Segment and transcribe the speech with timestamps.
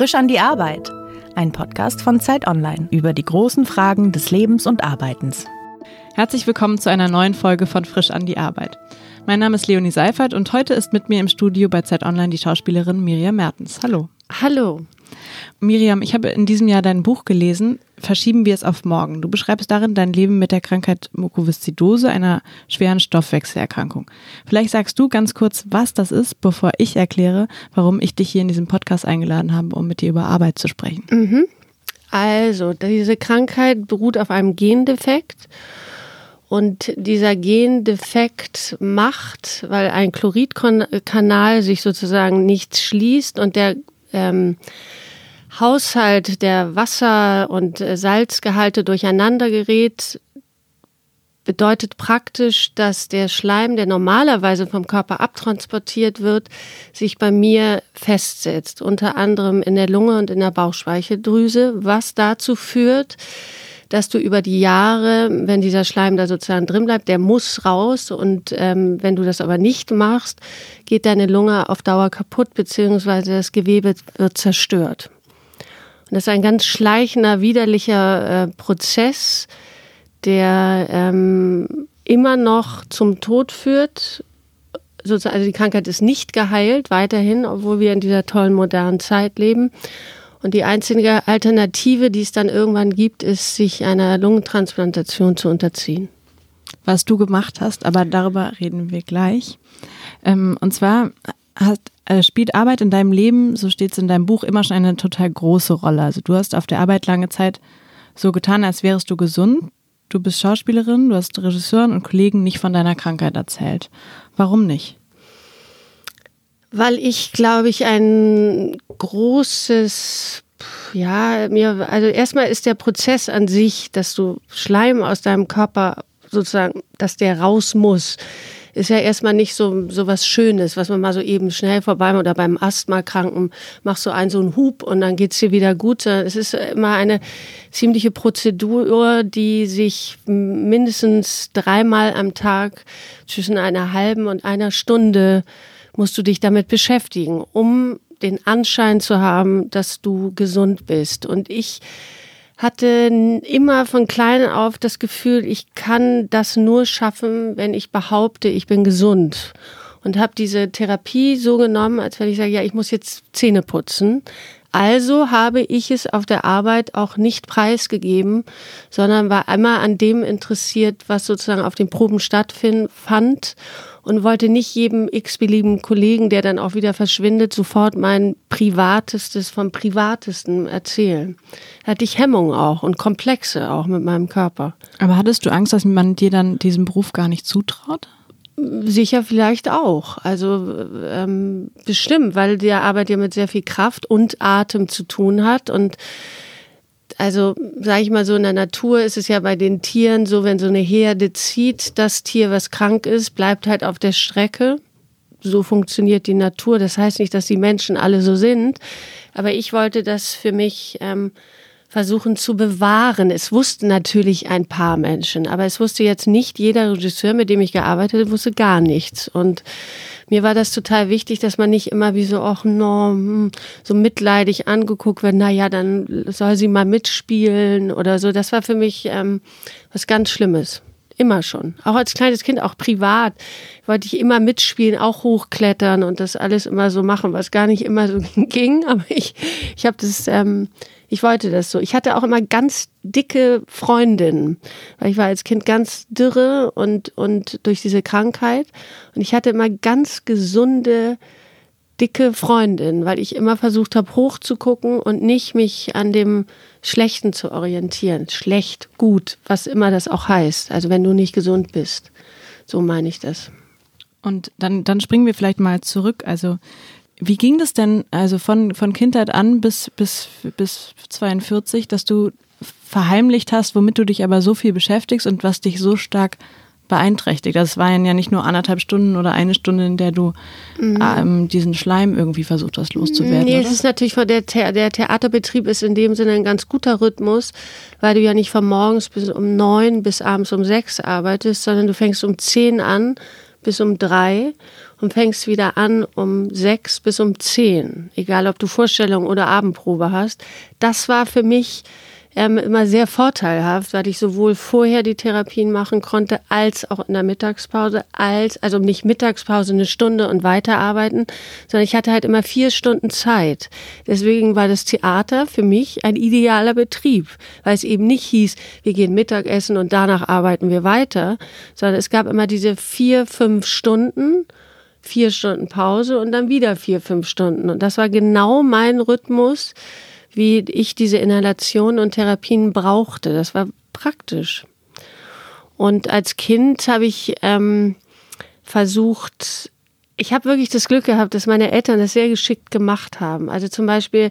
[0.00, 0.90] Frisch an die Arbeit.
[1.34, 5.44] Ein Podcast von Zeit Online über die großen Fragen des Lebens und Arbeitens.
[6.14, 8.78] Herzlich willkommen zu einer neuen Folge von Frisch an die Arbeit.
[9.26, 12.30] Mein Name ist Leonie Seifert und heute ist mit mir im Studio bei Zeit Online
[12.30, 13.80] die Schauspielerin Miriam Mertens.
[13.82, 14.08] Hallo.
[14.40, 14.86] Hallo.
[15.60, 19.20] Miriam, ich habe in diesem Jahr dein Buch gelesen, Verschieben wir es auf morgen.
[19.20, 24.10] Du beschreibst darin dein Leben mit der Krankheit Mukoviszidose, einer schweren Stoffwechselerkrankung.
[24.46, 28.42] Vielleicht sagst du ganz kurz, was das ist, bevor ich erkläre, warum ich dich hier
[28.42, 31.04] in diesem Podcast eingeladen habe, um mit dir über Arbeit zu sprechen.
[31.10, 31.46] Mhm.
[32.10, 35.48] Also, diese Krankheit beruht auf einem Gendefekt.
[36.48, 43.76] Und dieser Gendefekt macht, weil ein Chloridkanal sich sozusagen nicht schließt und der
[44.12, 44.56] ähm,
[45.58, 50.20] Haushalt der Wasser- und äh, Salzgehalte durcheinander gerät,
[51.44, 56.48] bedeutet praktisch, dass der Schleim, der normalerweise vom Körper abtransportiert wird,
[56.92, 62.54] sich bei mir festsetzt, unter anderem in der Lunge und in der Bauchspeicheldrüse, was dazu
[62.54, 63.16] führt,
[63.90, 68.10] dass du über die Jahre, wenn dieser Schleim da sozusagen drin bleibt, der muss raus
[68.10, 70.40] und ähm, wenn du das aber nicht machst,
[70.86, 75.10] geht deine Lunge auf Dauer kaputt, beziehungsweise das Gewebe wird zerstört.
[75.58, 79.48] Und das ist ein ganz schleichender, widerlicher äh, Prozess,
[80.24, 84.24] der ähm, immer noch zum Tod führt.
[85.02, 89.72] Also die Krankheit ist nicht geheilt, weiterhin, obwohl wir in dieser tollen modernen Zeit leben.
[90.42, 96.08] Und die einzige Alternative, die es dann irgendwann gibt, ist, sich einer Lungentransplantation zu unterziehen.
[96.84, 99.58] Was du gemacht hast, aber darüber reden wir gleich.
[100.24, 101.10] Ähm, und zwar
[101.56, 104.76] hat, äh, spielt Arbeit in deinem Leben, so steht es in deinem Buch, immer schon
[104.76, 106.02] eine total große Rolle.
[106.02, 107.60] Also du hast auf der Arbeit lange Zeit
[108.14, 109.70] so getan, als wärst du gesund.
[110.08, 113.90] Du bist Schauspielerin, du hast Regisseuren und Kollegen nicht von deiner Krankheit erzählt.
[114.36, 114.99] Warum nicht?
[116.72, 120.44] Weil ich, glaube ich, ein großes
[120.92, 126.04] ja, mir, also erstmal ist der Prozess an sich, dass du Schleim aus deinem Körper
[126.30, 128.16] sozusagen, dass der raus muss,
[128.72, 132.16] ist ja erstmal nicht so, so was Schönes, was man mal so eben schnell vorbei
[132.16, 133.50] oder beim Asthmakranken
[133.82, 136.06] machst du einen so einen Hub und dann geht's dir wieder gut.
[136.06, 137.20] Es ist immer eine
[137.72, 142.84] ziemliche Prozedur, die sich mindestens dreimal am Tag
[143.26, 145.42] zwischen einer halben und einer Stunde
[145.96, 151.26] musst du dich damit beschäftigen, um den Anschein zu haben, dass du gesund bist.
[151.26, 151.80] Und ich
[152.58, 152.86] hatte
[153.42, 158.66] immer von klein auf das Gefühl, ich kann das nur schaffen, wenn ich behaupte, ich
[158.66, 159.54] bin gesund.
[160.02, 163.62] Und habe diese Therapie so genommen, als wenn ich sage, ja, ich muss jetzt Zähne
[163.62, 164.22] putzen.
[164.72, 168.44] Also habe ich es auf der Arbeit auch nicht preisgegeben,
[168.88, 173.56] sondern war einmal an dem interessiert, was sozusagen auf den Proben stattfand
[174.02, 179.72] und wollte nicht jedem x-beliebigen Kollegen, der dann auch wieder verschwindet, sofort mein Privatestes vom
[179.72, 181.36] Privatesten erzählen.
[181.84, 184.74] Da hatte ich Hemmungen auch und Komplexe auch mit meinem Körper.
[184.98, 188.08] Aber hattest du Angst, dass man dir dann diesen Beruf gar nicht zutraut?
[188.56, 190.18] Sicher vielleicht auch.
[190.18, 195.44] Also ähm, bestimmt, weil die Arbeit ja mit sehr viel Kraft und Atem zu tun
[195.44, 195.96] hat und
[197.20, 200.42] also sage ich mal so, in der Natur ist es ja bei den Tieren so,
[200.42, 204.76] wenn so eine Herde zieht, das Tier, was krank ist, bleibt halt auf der Strecke.
[205.42, 206.78] So funktioniert die Natur.
[206.78, 208.78] Das heißt nicht, dass die Menschen alle so sind,
[209.34, 211.32] aber ich wollte das für mich ähm,
[211.90, 213.32] versuchen zu bewahren.
[213.32, 217.60] Es wussten natürlich ein paar Menschen, aber es wusste jetzt nicht jeder Regisseur, mit dem
[217.60, 219.26] ich gearbeitet habe, wusste gar nichts.
[219.26, 219.64] Und
[220.28, 223.50] mir war das total wichtig, dass man nicht immer wie so, ach no, hm,
[223.82, 228.30] so mitleidig angeguckt wird, na ja, dann soll sie mal mitspielen oder so.
[228.30, 229.40] Das war für mich ähm,
[229.92, 230.82] was ganz Schlimmes.
[231.16, 231.74] Immer schon.
[231.82, 233.34] Auch als kleines Kind, auch privat,
[233.84, 237.84] wollte ich immer mitspielen, auch hochklettern und das alles immer so machen, was gar nicht
[237.84, 238.86] immer so ging.
[238.86, 239.34] Aber ich,
[239.76, 240.68] ich habe das ähm,
[241.12, 241.80] ich wollte das so.
[241.80, 244.58] Ich hatte auch immer ganz dicke Freundinnen,
[245.00, 248.68] weil ich war als Kind ganz dürre und, und durch diese Krankheit.
[249.16, 251.18] Und ich hatte immer ganz gesunde,
[252.00, 256.46] dicke Freundinnen, weil ich immer versucht habe, hochzugucken und nicht mich an dem
[256.80, 258.28] Schlechten zu orientieren.
[258.30, 260.70] Schlecht, gut, was immer das auch heißt.
[260.70, 262.12] Also wenn du nicht gesund bist.
[262.66, 263.50] So meine ich das.
[264.22, 266.22] Und dann, dann springen wir vielleicht mal zurück.
[266.24, 266.58] Also
[267.20, 272.30] wie ging das denn, also von, von Kindheit an bis, bis, bis 42, dass du
[272.84, 276.38] verheimlicht hast, womit du dich aber so viel beschäftigst und was dich so stark
[276.88, 277.56] beeinträchtigt?
[277.56, 280.32] Das waren ja nicht nur anderthalb Stunden oder eine Stunde, in der du
[280.78, 280.98] mhm.
[281.00, 283.44] ähm, diesen Schleim irgendwie versucht hast loszuwerden.
[283.44, 286.68] Nee, es ist natürlich von der, The der Theaterbetrieb ist in dem Sinne ein ganz
[286.68, 287.52] guter Rhythmus,
[288.00, 291.86] weil du ja nicht von morgens bis um neun bis abends um sechs arbeitest, sondern
[291.86, 293.14] du fängst um zehn an
[293.62, 294.52] bis um drei
[295.00, 300.12] und fängst wieder an um sechs bis um zehn, egal ob du Vorstellung oder Abendprobe
[300.12, 300.44] hast.
[300.78, 301.84] Das war für mich
[302.36, 307.14] ähm, immer sehr vorteilhaft, weil ich sowohl vorher die Therapien machen konnte, als auch in
[307.14, 311.26] der Mittagspause, als, also nicht Mittagspause eine Stunde und weiterarbeiten,
[311.66, 313.68] sondern ich hatte halt immer vier Stunden Zeit.
[314.06, 317.26] Deswegen war das Theater für mich ein idealer Betrieb,
[317.64, 318.54] weil es eben nicht hieß,
[318.84, 321.36] wir gehen Mittagessen und danach arbeiten wir weiter,
[321.74, 324.46] sondern es gab immer diese vier, fünf Stunden,
[325.02, 327.70] vier Stunden Pause und dann wieder vier, fünf Stunden.
[327.70, 329.74] Und das war genau mein Rhythmus,
[330.32, 333.32] wie ich diese Inhalation und Therapien brauchte.
[333.32, 334.64] Das war praktisch.
[335.76, 337.96] Und als Kind habe ich ähm,
[338.62, 339.70] versucht,
[340.16, 343.48] ich habe wirklich das Glück gehabt, dass meine Eltern das sehr geschickt gemacht haben.
[343.48, 344.30] Also zum Beispiel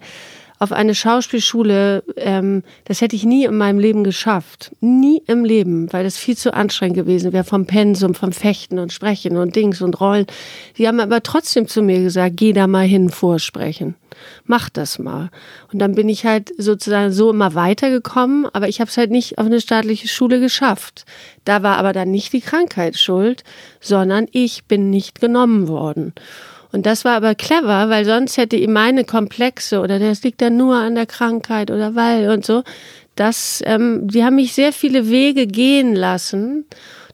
[0.59, 4.71] auf eine Schauspielschule, ähm, das hätte ich nie in meinem Leben geschafft.
[4.81, 8.91] Nie im Leben, weil das viel zu anstrengend gewesen wäre vom Pensum, vom Fechten und
[8.91, 10.27] Sprechen und Dings und Rollen.
[10.77, 13.95] Die haben aber trotzdem zu mir gesagt, geh da mal hin vorsprechen.
[14.45, 15.29] Mach das mal.
[15.71, 19.37] Und dann bin ich halt sozusagen so immer weitergekommen, aber ich habe es halt nicht
[19.37, 21.05] auf eine staatliche Schule geschafft.
[21.45, 23.43] Da war aber dann nicht die Krankheit schuld,
[23.79, 26.13] sondern ich bin nicht genommen worden.
[26.71, 30.57] Und das war aber clever, weil sonst hätte ihm meine Komplexe oder das liegt dann
[30.57, 32.63] nur an der Krankheit oder weil und so.
[33.15, 36.65] Das, ähm, die haben mich sehr viele Wege gehen lassen,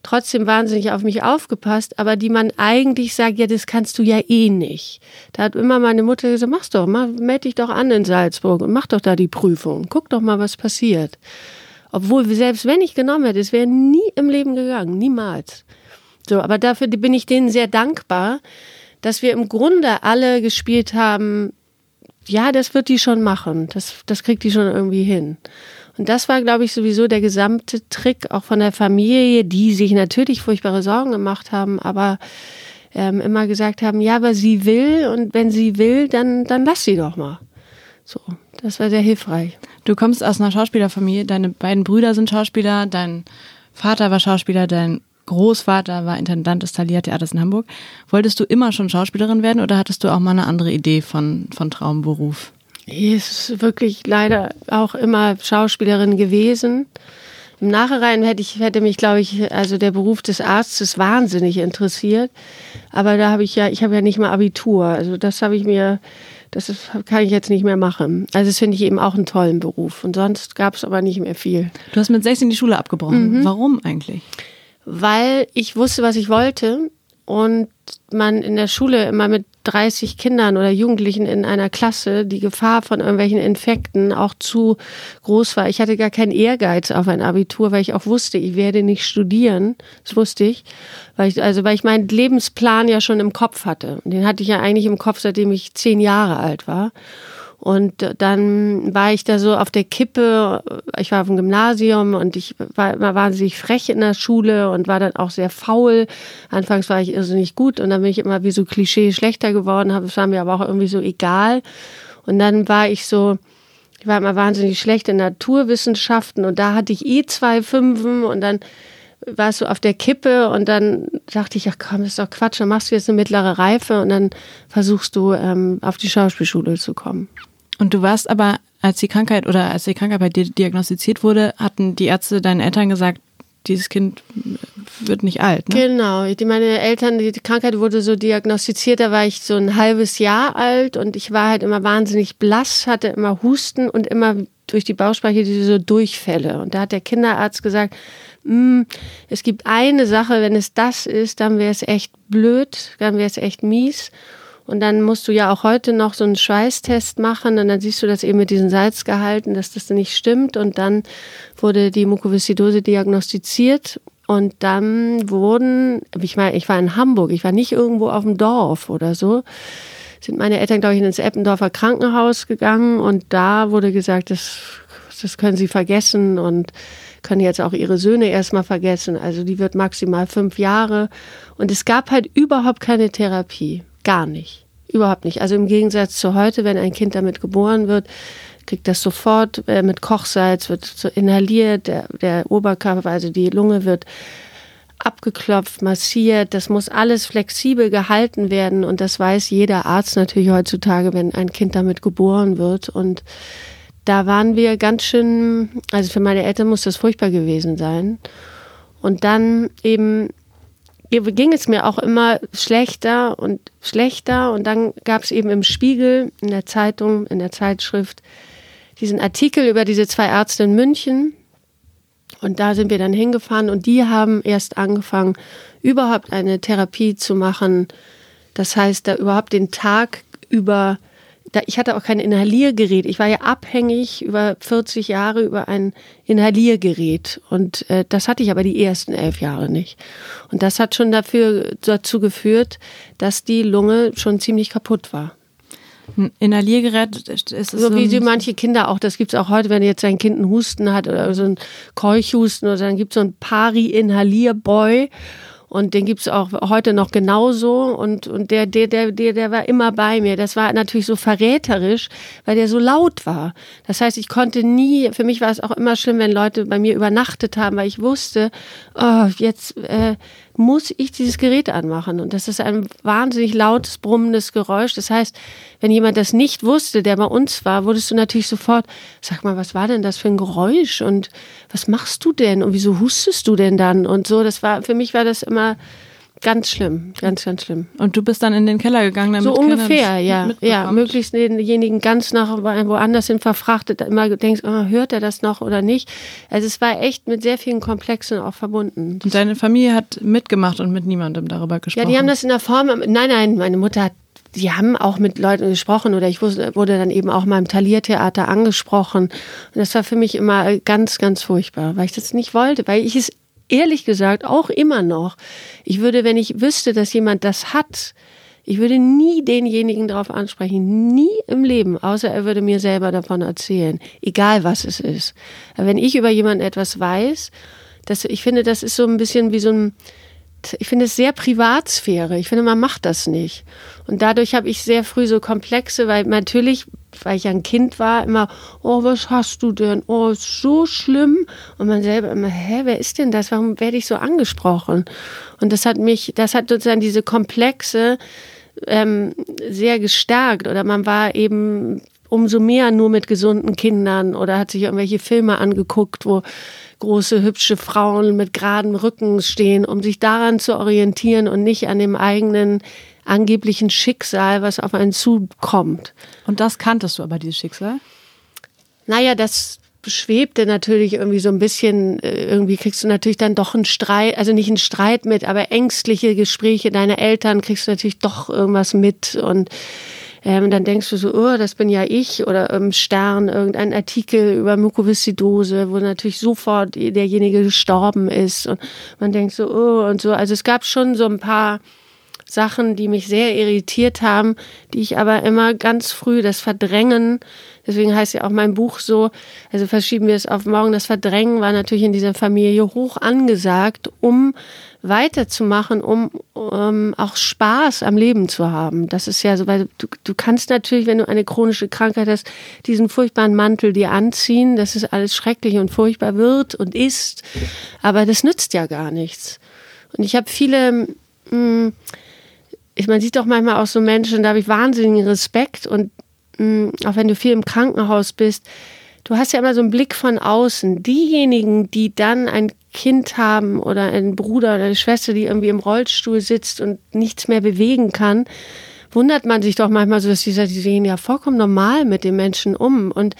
[0.02, 4.20] trotzdem wahnsinnig auf mich aufgepasst, aber die man eigentlich sagt, ja, das kannst du ja
[4.28, 5.00] eh nicht.
[5.32, 8.62] Da hat immer meine Mutter gesagt, mach's doch, mal, meld dich doch an in Salzburg
[8.62, 9.86] und mach doch da die Prüfung.
[9.88, 11.18] Guck doch mal, was passiert.
[11.90, 15.64] Obwohl, selbst wenn ich genommen hätte, es wäre nie im Leben gegangen, niemals.
[16.28, 18.40] So, aber dafür bin ich denen sehr dankbar,
[19.06, 21.52] dass wir im Grunde alle gespielt haben,
[22.26, 25.36] ja, das wird die schon machen, das, das kriegt die schon irgendwie hin.
[25.96, 29.92] Und das war, glaube ich, sowieso der gesamte Trick auch von der Familie, die sich
[29.92, 32.18] natürlich furchtbare Sorgen gemacht haben, aber
[32.96, 36.82] ähm, immer gesagt haben, ja, aber sie will und wenn sie will, dann, dann lass
[36.82, 37.38] sie doch mal.
[38.04, 38.18] So,
[38.60, 39.56] das war sehr hilfreich.
[39.84, 43.24] Du kommst aus einer Schauspielerfamilie, deine beiden Brüder sind Schauspieler, dein
[43.72, 47.66] Vater war Schauspieler, dein Großvater war Intendant des Thalia Theaters in Hamburg.
[48.08, 51.48] Wolltest du immer schon Schauspielerin werden oder hattest du auch mal eine andere Idee von,
[51.54, 52.52] von Traumberuf?
[52.86, 56.86] Es ist wirklich leider auch immer Schauspielerin gewesen.
[57.60, 62.30] Im Nachhinein hätte ich, hätte mich, glaube ich, also der Beruf des Arztes wahnsinnig interessiert.
[62.92, 64.84] Aber da habe ich ja, ich habe ja nicht mal Abitur.
[64.84, 65.98] Also das habe ich mir,
[66.50, 66.70] das
[67.06, 68.26] kann ich jetzt nicht mehr machen.
[68.34, 70.04] Also das finde ich eben auch einen tollen Beruf.
[70.04, 71.70] Und sonst gab es aber nicht mehr viel.
[71.92, 73.40] Du hast mit 16 die Schule abgebrochen.
[73.40, 73.44] Mhm.
[73.44, 74.22] Warum eigentlich?
[74.86, 76.90] Weil ich wusste, was ich wollte
[77.26, 77.68] und
[78.12, 82.82] man in der Schule immer mit 30 Kindern oder Jugendlichen in einer Klasse die Gefahr
[82.82, 84.76] von irgendwelchen Infekten auch zu
[85.24, 85.68] groß war.
[85.68, 89.04] Ich hatte gar keinen Ehrgeiz auf ein Abitur, weil ich auch wusste, ich werde nicht
[89.04, 89.74] studieren.
[90.04, 90.64] Das wusste ich,
[91.16, 93.98] weil ich also weil ich meinen Lebensplan ja schon im Kopf hatte.
[94.04, 96.92] Den hatte ich ja eigentlich im Kopf, seitdem ich zehn Jahre alt war.
[97.66, 100.62] Und dann war ich da so auf der Kippe.
[101.00, 104.86] Ich war auf dem Gymnasium und ich war immer wahnsinnig frech in der Schule und
[104.86, 106.06] war dann auch sehr faul.
[106.48, 109.88] Anfangs war ich irrsinnig gut und dann bin ich immer wie so Klischee schlechter geworden.
[109.88, 111.60] Das war mir aber auch irgendwie so egal.
[112.24, 113.36] Und dann war ich so,
[113.98, 118.42] ich war immer wahnsinnig schlecht in Naturwissenschaften und da hatte ich eh zwei Fünfen und
[118.42, 118.60] dann
[119.26, 122.68] warst du auf der Kippe und dann dachte ich, ach komm, ist doch Quatsch, dann
[122.68, 124.30] machst du jetzt eine mittlere Reife und dann
[124.68, 127.28] versuchst du ähm, auf die Schauspielschule zu kommen.
[127.78, 131.54] Und du warst aber, als die Krankheit oder als die Krankheit bei dir diagnostiziert wurde,
[131.56, 133.20] hatten die Ärzte deinen Eltern gesagt,
[133.66, 134.22] dieses Kind
[135.00, 135.68] wird nicht alt.
[135.68, 135.74] Ne?
[135.74, 140.56] Genau, meine Eltern, die Krankheit wurde so diagnostiziert, da war ich so ein halbes Jahr
[140.56, 144.94] alt und ich war halt immer wahnsinnig blass, hatte immer Husten und immer durch die
[144.94, 146.60] Bauchspeicher diese Durchfälle.
[146.60, 147.94] Und da hat der Kinderarzt gesagt,
[148.44, 148.82] mm,
[149.28, 153.26] es gibt eine Sache, wenn es das ist, dann wäre es echt blöd, dann wäre
[153.26, 154.10] es echt mies.
[154.66, 158.02] Und dann musst du ja auch heute noch so einen Schweißtest machen und dann siehst
[158.02, 160.56] du das eben mit diesen Salzgehalten, dass das nicht stimmt.
[160.56, 161.04] Und dann
[161.56, 167.52] wurde die Mukoviszidose diagnostiziert und dann wurden, ich meine, ich war in Hamburg, ich war
[167.52, 169.44] nicht irgendwo auf dem Dorf oder so,
[170.20, 174.58] sind meine Eltern, glaube ich, ins Eppendorfer Krankenhaus gegangen und da wurde gesagt, das,
[175.22, 176.72] das können sie vergessen und
[177.22, 179.16] können jetzt auch ihre Söhne erstmal vergessen.
[179.16, 181.08] Also die wird maximal fünf Jahre.
[181.56, 183.82] Und es gab halt überhaupt keine Therapie.
[184.06, 184.64] Gar nicht.
[184.86, 185.40] Überhaupt nicht.
[185.40, 188.06] Also im Gegensatz zu heute, wenn ein Kind damit geboren wird,
[188.64, 193.84] kriegt das sofort äh, mit Kochsalz, wird so inhaliert, der, der Oberkörper, also die Lunge
[193.84, 194.04] wird
[195.00, 196.54] abgeklopft, massiert.
[196.54, 201.50] Das muss alles flexibel gehalten werden und das weiß jeder Arzt natürlich heutzutage, wenn ein
[201.50, 202.88] Kind damit geboren wird.
[202.88, 203.24] Und
[204.04, 208.20] da waren wir ganz schön, also für meine Eltern muss das furchtbar gewesen sein.
[209.02, 210.28] Und dann eben
[211.10, 214.52] ging es mir auch immer schlechter und schlechter.
[214.52, 218.22] Und dann gab es eben im Spiegel, in der Zeitung, in der Zeitschrift,
[219.00, 221.34] diesen Artikel über diese zwei Ärzte in München.
[222.40, 225.34] Und da sind wir dann hingefahren und die haben erst angefangen,
[225.82, 227.88] überhaupt eine Therapie zu machen.
[228.54, 230.98] Das heißt, da überhaupt den Tag über
[231.66, 233.06] ich hatte auch kein Inhaliergerät.
[233.06, 235.92] Ich war ja abhängig über 40 Jahre über ein
[236.24, 237.40] Inhaliergerät.
[237.50, 239.98] Und äh, das hatte ich aber die ersten elf Jahre nicht.
[240.50, 242.78] Und das hat schon dafür, dazu geführt,
[243.18, 245.36] dass die Lunge schon ziemlich kaputt war.
[246.16, 249.70] Ein Inhaliergerät ist es so wie so manche Kinder auch, das gibt es auch heute,
[249.70, 251.58] wenn jetzt ein Kind einen Husten hat oder so ein
[251.94, 255.10] Keuchhusten oder dann gibt es so ein Pari-Inhalierboy
[255.68, 257.84] und den gibt's auch heute noch genauso.
[257.84, 260.36] Und, und der, der, der, der, der war immer bei mir.
[260.36, 262.08] Das war natürlich so verräterisch,
[262.44, 263.52] weil der so laut war.
[263.86, 266.78] Das heißt, ich konnte nie, für mich war es auch immer schlimm, wenn Leute bei
[266.78, 268.50] mir übernachtet haben, weil ich wusste,
[268.94, 270.16] oh, jetzt äh,
[270.58, 272.20] muss ich dieses Gerät anmachen.
[272.20, 274.94] Und das ist ein wahnsinnig lautes, brummendes Geräusch.
[274.94, 275.36] Das heißt,
[275.80, 278.86] wenn jemand das nicht wusste, der bei uns war, wurdest du natürlich sofort,
[279.20, 281.02] sag mal, was war denn das für ein Geräusch?
[281.02, 281.30] Und
[281.70, 282.62] was machst du denn?
[282.62, 284.06] Und wieso hustest du denn dann?
[284.06, 285.76] Und so, das war, für mich war das immer
[286.46, 287.86] Ganz schlimm, ganz, ganz schlimm.
[287.98, 290.48] Und du bist dann in den Keller gegangen, damit So ungefähr, ja.
[290.60, 295.60] Ja, möglichst denjenigen ganz nach woanders hin verfrachtet, immer denkst, oh, hört er das noch
[295.60, 296.08] oder nicht.
[296.48, 299.18] Also es war echt mit sehr vielen Komplexen auch verbunden.
[299.24, 302.06] Und deine Familie hat mitgemacht und mit niemandem darüber gesprochen?
[302.06, 304.12] Ja, die haben das in der Form, nein, nein, meine Mutter hat
[304.54, 308.48] die haben auch mit Leuten gesprochen oder ich wurde dann eben auch mal im Taliertheater
[308.48, 309.24] angesprochen.
[309.24, 309.32] Und
[309.74, 313.16] das war für mich immer ganz, ganz furchtbar, weil ich das nicht wollte, weil ich
[313.16, 313.32] es
[313.68, 315.36] ehrlich gesagt auch immer noch,
[315.84, 318.14] ich würde, wenn ich wüsste, dass jemand das hat,
[318.64, 323.40] ich würde nie denjenigen darauf ansprechen, nie im Leben, außer er würde mir selber davon
[323.40, 325.34] erzählen, egal was es ist.
[325.76, 327.52] Aber wenn ich über jemanden etwas weiß,
[328.06, 329.94] das, ich finde, das ist so ein bisschen wie so ein,
[330.78, 332.38] ich finde es sehr Privatsphäre.
[332.38, 333.64] Ich finde, man macht das nicht.
[334.06, 336.86] Und dadurch habe ich sehr früh so Komplexe, weil natürlich,
[337.22, 338.48] weil ich ein Kind war, immer,
[338.82, 340.02] oh, was hast du denn?
[340.06, 341.46] Oh, ist so schlimm.
[341.78, 343.52] Und man selber immer, hä, wer ist denn das?
[343.52, 345.04] Warum werde ich so angesprochen?
[345.60, 348.18] Und das hat mich, das hat sozusagen diese Komplexe
[348.86, 349.34] ähm,
[349.70, 350.66] sehr gestärkt.
[350.66, 355.58] Oder man war eben umso mehr nur mit gesunden Kindern oder hat sich irgendwelche Filme
[355.58, 356.42] angeguckt, wo
[356.98, 361.98] große, hübsche Frauen mit geradem Rücken stehen, um sich daran zu orientieren und nicht an
[361.98, 362.82] dem eigenen
[363.24, 366.14] angeblichen Schicksal, was auf einen zukommt.
[366.46, 367.98] Und das kanntest du aber, dieses Schicksal?
[369.06, 373.74] Naja, das schwebte natürlich irgendwie so ein bisschen, äh, irgendwie kriegst du natürlich dann doch
[373.74, 378.18] einen Streit, also nicht einen Streit mit, aber ängstliche Gespräche deiner Eltern kriegst du natürlich
[378.18, 379.68] doch irgendwas mit und
[380.46, 384.56] ähm, dann denkst du so, oh, das bin ja ich oder im Stern irgendein Artikel
[384.56, 388.78] über Mukoviszidose, wo natürlich sofort derjenige gestorben ist und
[389.18, 390.32] man denkt so, oh und so.
[390.32, 391.80] Also es gab schon so ein paar
[392.48, 394.54] Sachen, die mich sehr irritiert haben,
[394.94, 397.40] die ich aber immer ganz früh das Verdrängen,
[397.86, 399.30] deswegen heißt ja auch mein Buch so,
[399.72, 404.10] also verschieben wir es auf morgen, das Verdrängen war natürlich in dieser Familie hoch angesagt,
[404.20, 404.54] um
[405.02, 409.08] weiterzumachen, um, um auch Spaß am Leben zu haben.
[409.08, 412.50] Das ist ja so, weil du, du kannst natürlich, wenn du eine chronische Krankheit hast,
[412.86, 417.42] diesen furchtbaren Mantel dir anziehen, dass es alles schrecklich und furchtbar wird und ist,
[418.02, 419.58] aber das nützt ja gar nichts.
[420.16, 421.06] Und ich habe viele, mh,
[421.50, 421.92] hm,
[422.96, 426.10] ich, man sieht doch manchmal auch so Menschen, da habe ich wahnsinnigen Respekt und
[426.58, 428.66] mh, auch wenn du viel im Krankenhaus bist,
[429.22, 431.02] du hast ja immer so einen Blick von außen.
[431.02, 435.78] Diejenigen, die dann ein Kind haben oder einen Bruder oder eine Schwester, die irgendwie im
[435.78, 438.46] Rollstuhl sitzt und nichts mehr bewegen kann,
[439.10, 442.36] wundert man sich doch manchmal so, dass die, die sehen ja vollkommen normal mit den
[442.36, 443.12] Menschen um.
[443.12, 443.36] Und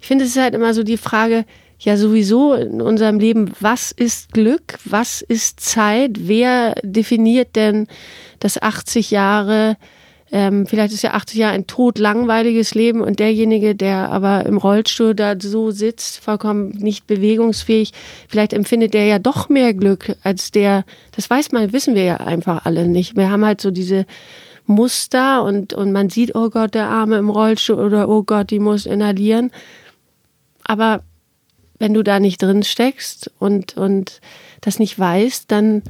[0.00, 1.44] ich finde, es ist halt immer so die Frage,
[1.80, 7.86] ja sowieso in unserem Leben, was ist Glück, was ist Zeit, wer definiert denn
[8.38, 9.76] das 80 Jahre
[10.32, 15.14] ähm, vielleicht ist ja 80 Jahre ein totlangweiliges Leben und derjenige, der aber im Rollstuhl
[15.14, 17.92] da so sitzt, vollkommen nicht bewegungsfähig,
[18.28, 20.84] vielleicht empfindet der ja doch mehr Glück als der,
[21.16, 23.16] das weiß man, wissen wir ja einfach alle nicht.
[23.16, 24.06] Wir haben halt so diese
[24.66, 28.60] Muster und, und man sieht, oh Gott, der Arme im Rollstuhl oder oh Gott, die
[28.60, 29.50] muss inhalieren.
[30.62, 31.02] Aber
[31.80, 34.20] wenn du da nicht drin steckst und, und
[34.60, 35.82] das nicht weißt, dann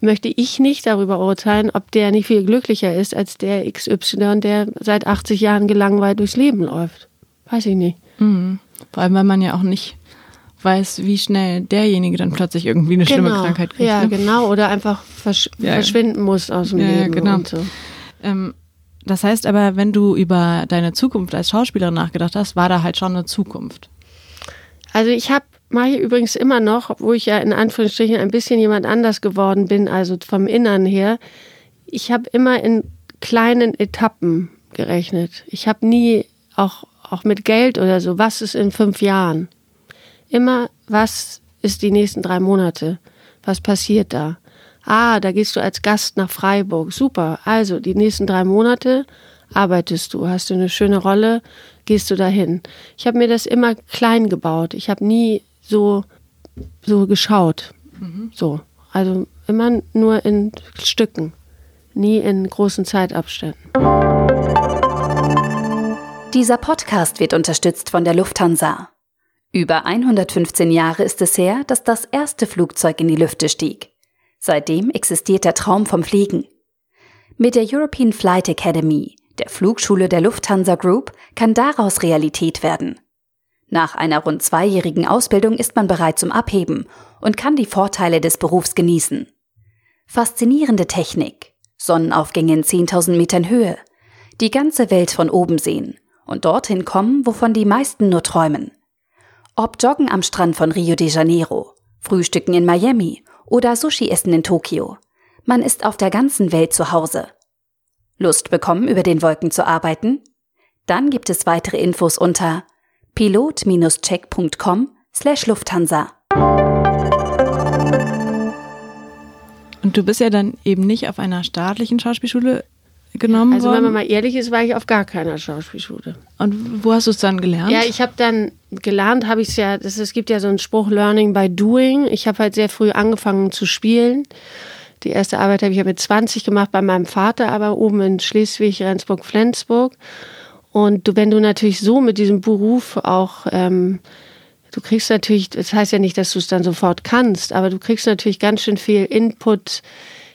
[0.00, 4.66] möchte ich nicht darüber urteilen, ob der nicht viel glücklicher ist als der XY, der
[4.80, 7.08] seit 80 Jahren gelangweilt durchs Leben läuft.
[7.50, 7.96] Weiß ich nicht.
[8.18, 8.58] Mhm.
[8.92, 9.96] Vor allem, weil man ja auch nicht
[10.62, 13.42] weiß, wie schnell derjenige dann plötzlich irgendwie eine schlimme genau.
[13.42, 13.88] Krankheit kriegt.
[13.88, 14.08] Ja, ne?
[14.08, 14.50] genau.
[14.50, 15.74] Oder einfach versch ja.
[15.74, 17.14] verschwinden muss aus dem ja, Leben.
[17.14, 17.38] Ja, genau.
[17.44, 17.64] So.
[18.22, 18.54] Ähm,
[19.04, 22.96] das heißt aber, wenn du über deine Zukunft als Schauspielerin nachgedacht hast, war da halt
[22.96, 23.88] schon eine Zukunft.
[24.92, 28.58] Also ich habe mache ich übrigens immer noch, wo ich ja in Anführungsstrichen ein bisschen
[28.58, 31.18] jemand anders geworden bin, also vom Innern her.
[31.86, 32.84] Ich habe immer in
[33.20, 35.44] kleinen Etappen gerechnet.
[35.46, 36.26] Ich habe nie
[36.56, 39.48] auch, auch mit Geld oder so, was ist in fünf Jahren?
[40.28, 42.98] Immer, was ist die nächsten drei Monate?
[43.42, 44.38] Was passiert da?
[44.84, 46.92] Ah, da gehst du als Gast nach Freiburg.
[46.92, 47.40] Super.
[47.44, 49.06] Also, die nächsten drei Monate
[49.52, 51.42] arbeitest du, hast du eine schöne Rolle,
[51.88, 52.60] gehst du dahin.
[52.98, 54.74] Ich habe mir das immer klein gebaut.
[54.74, 56.04] Ich habe nie so,
[56.84, 57.72] so geschaut.
[57.98, 58.30] Mhm.
[58.34, 58.60] So.
[58.92, 61.32] Also immer nur in Stücken,
[61.94, 63.58] nie in großen Zeitabständen.
[66.34, 68.90] Dieser Podcast wird unterstützt von der Lufthansa.
[69.50, 73.92] Über 115 Jahre ist es her, dass das erste Flugzeug in die Lüfte stieg.
[74.38, 76.44] Seitdem existiert der Traum vom Fliegen.
[77.38, 83.00] Mit der European Flight Academy, der Flugschule der Lufthansa Group, kann daraus Realität werden.
[83.68, 86.86] Nach einer rund zweijährigen Ausbildung ist man bereit zum Abheben
[87.20, 89.26] und kann die Vorteile des Berufs genießen.
[90.06, 93.76] Faszinierende Technik, Sonnenaufgänge in 10.000 Metern Höhe,
[94.40, 98.72] die ganze Welt von oben sehen und dorthin kommen, wovon die meisten nur träumen.
[99.54, 104.42] Ob Joggen am Strand von Rio de Janeiro, Frühstücken in Miami oder Sushi essen in
[104.42, 104.98] Tokio.
[105.44, 107.28] Man ist auf der ganzen Welt zu Hause.
[108.18, 110.20] Lust bekommen, über den Wolken zu arbeiten?
[110.86, 112.64] Dann gibt es weitere Infos unter
[113.14, 116.12] pilot-check.com slash Lufthansa.
[119.82, 122.64] Und du bist ja dann eben nicht auf einer staatlichen Schauspielschule
[123.14, 123.76] genommen also, worden?
[123.76, 126.16] wenn man mal ehrlich ist, war ich auf gar keiner Schauspielschule.
[126.38, 127.70] Und wo hast du es dann gelernt?
[127.70, 130.58] Ja, ich habe dann gelernt, habe ich es ja, das, es gibt ja so einen
[130.58, 132.06] Spruch, Learning by Doing.
[132.06, 134.24] Ich habe halt sehr früh angefangen zu spielen.
[135.04, 138.20] Die erste Arbeit habe ich ja mit 20 gemacht bei meinem Vater, aber oben in
[138.20, 139.94] Schleswig, Rendsburg, Flensburg.
[140.72, 144.00] Und du, wenn du natürlich so mit diesem Beruf auch, ähm,
[144.72, 147.78] du kriegst natürlich, das heißt ja nicht, dass du es dann sofort kannst, aber du
[147.78, 149.82] kriegst natürlich ganz schön viel Input,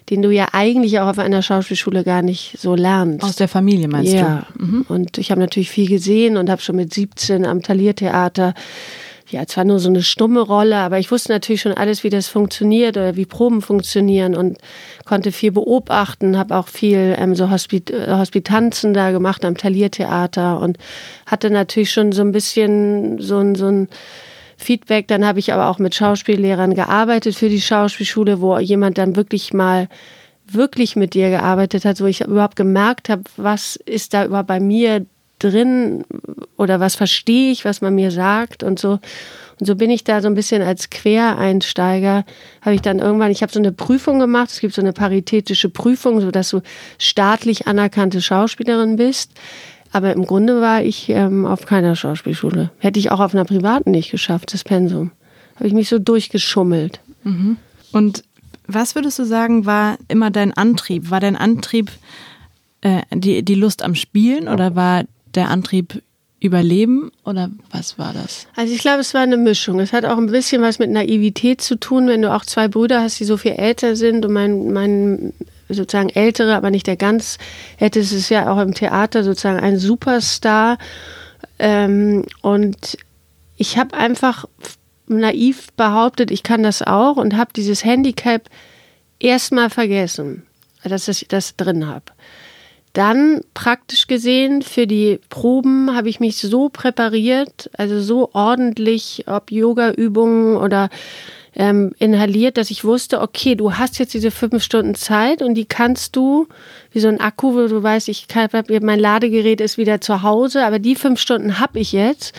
[0.10, 3.24] den du ja eigentlich auch auf einer Schauspielschule gar nicht so lernst.
[3.24, 4.20] Aus der Familie meinst ja.
[4.20, 4.28] du?
[4.28, 4.48] Ja.
[4.66, 4.86] Mhm.
[4.90, 8.54] Und ich habe natürlich viel gesehen und habe schon mit 17 am Taliertheater
[9.34, 12.28] ja, zwar nur so eine stumme Rolle, aber ich wusste natürlich schon alles, wie das
[12.28, 14.60] funktioniert oder wie Proben funktionieren und
[15.06, 20.60] konnte viel beobachten, habe auch viel ähm, so Hospit äh, Hospitanzen da gemacht am Taliertheater
[20.60, 20.78] und
[21.26, 23.90] hatte natürlich schon so ein bisschen so ein, so ein
[24.58, 25.08] Feedback.
[25.08, 29.54] Dann habe ich aber auch mit Schauspiellehrern gearbeitet für die Schauspielschule, wo jemand dann wirklich
[29.54, 29.90] mal
[30.46, 34.60] wirklich mit dir gearbeitet hat, wo ich überhaupt gemerkt habe, was ist da überhaupt bei
[34.60, 35.06] mir
[35.40, 36.06] drin
[36.64, 39.00] oder was verstehe ich, was man mir sagt und so.
[39.60, 42.26] Und so bin ich da so ein bisschen als Quereinsteiger,
[42.62, 45.70] habe ich dann irgendwann, ich habe so eine Prüfung gemacht, es gibt so eine paritätische
[45.70, 46.62] Prüfung, sodass du
[46.98, 49.32] staatlich anerkannte Schauspielerin bist.
[49.92, 52.72] Aber im Grunde war ich ähm, auf keiner Schauspielschule.
[52.80, 55.12] Hätte ich auch auf einer privaten nicht geschafft, das Pensum.
[55.56, 57.00] Habe ich mich so durchgeschummelt.
[57.24, 57.58] Mhm.
[57.92, 58.24] Und
[58.66, 61.12] was würdest du sagen, war immer dein Antrieb?
[61.12, 61.92] War dein Antrieb
[62.82, 65.04] äh, die, die Lust am Spielen oder war
[65.36, 66.02] der Antrieb
[66.44, 68.48] Überleben oder was war das?
[68.56, 69.80] Also ich glaube, es war eine Mischung.
[69.80, 73.02] Es hat auch ein bisschen was mit Naivität zu tun, wenn du auch zwei Brüder
[73.02, 75.34] hast, die so viel älter sind und mein, mein
[75.70, 77.38] sozusagen ältere, aber nicht der ganz
[77.78, 80.78] älteste ist ja auch im Theater sozusagen ein Superstar.
[81.60, 82.98] Ähm, und
[83.56, 84.46] ich habe einfach
[85.08, 88.50] naiv behauptet, ich kann das auch und habe dieses Handicap
[89.20, 90.44] erstmal vergessen,
[90.84, 92.06] dass ich das drin habe.
[92.94, 99.52] Dann praktisch gesehen für die Proben habe ich mich so präpariert, also so ordentlich, ob
[99.52, 100.90] Yoga-Übungen oder
[101.56, 105.66] ähm, inhaliert, dass ich wusste, okay, du hast jetzt diese fünf Stunden Zeit und die
[105.66, 106.48] kannst du,
[106.92, 108.50] wie so ein Akku, wo du weißt, ich kann,
[108.82, 112.34] mein Ladegerät ist wieder zu Hause, aber die fünf Stunden habe ich jetzt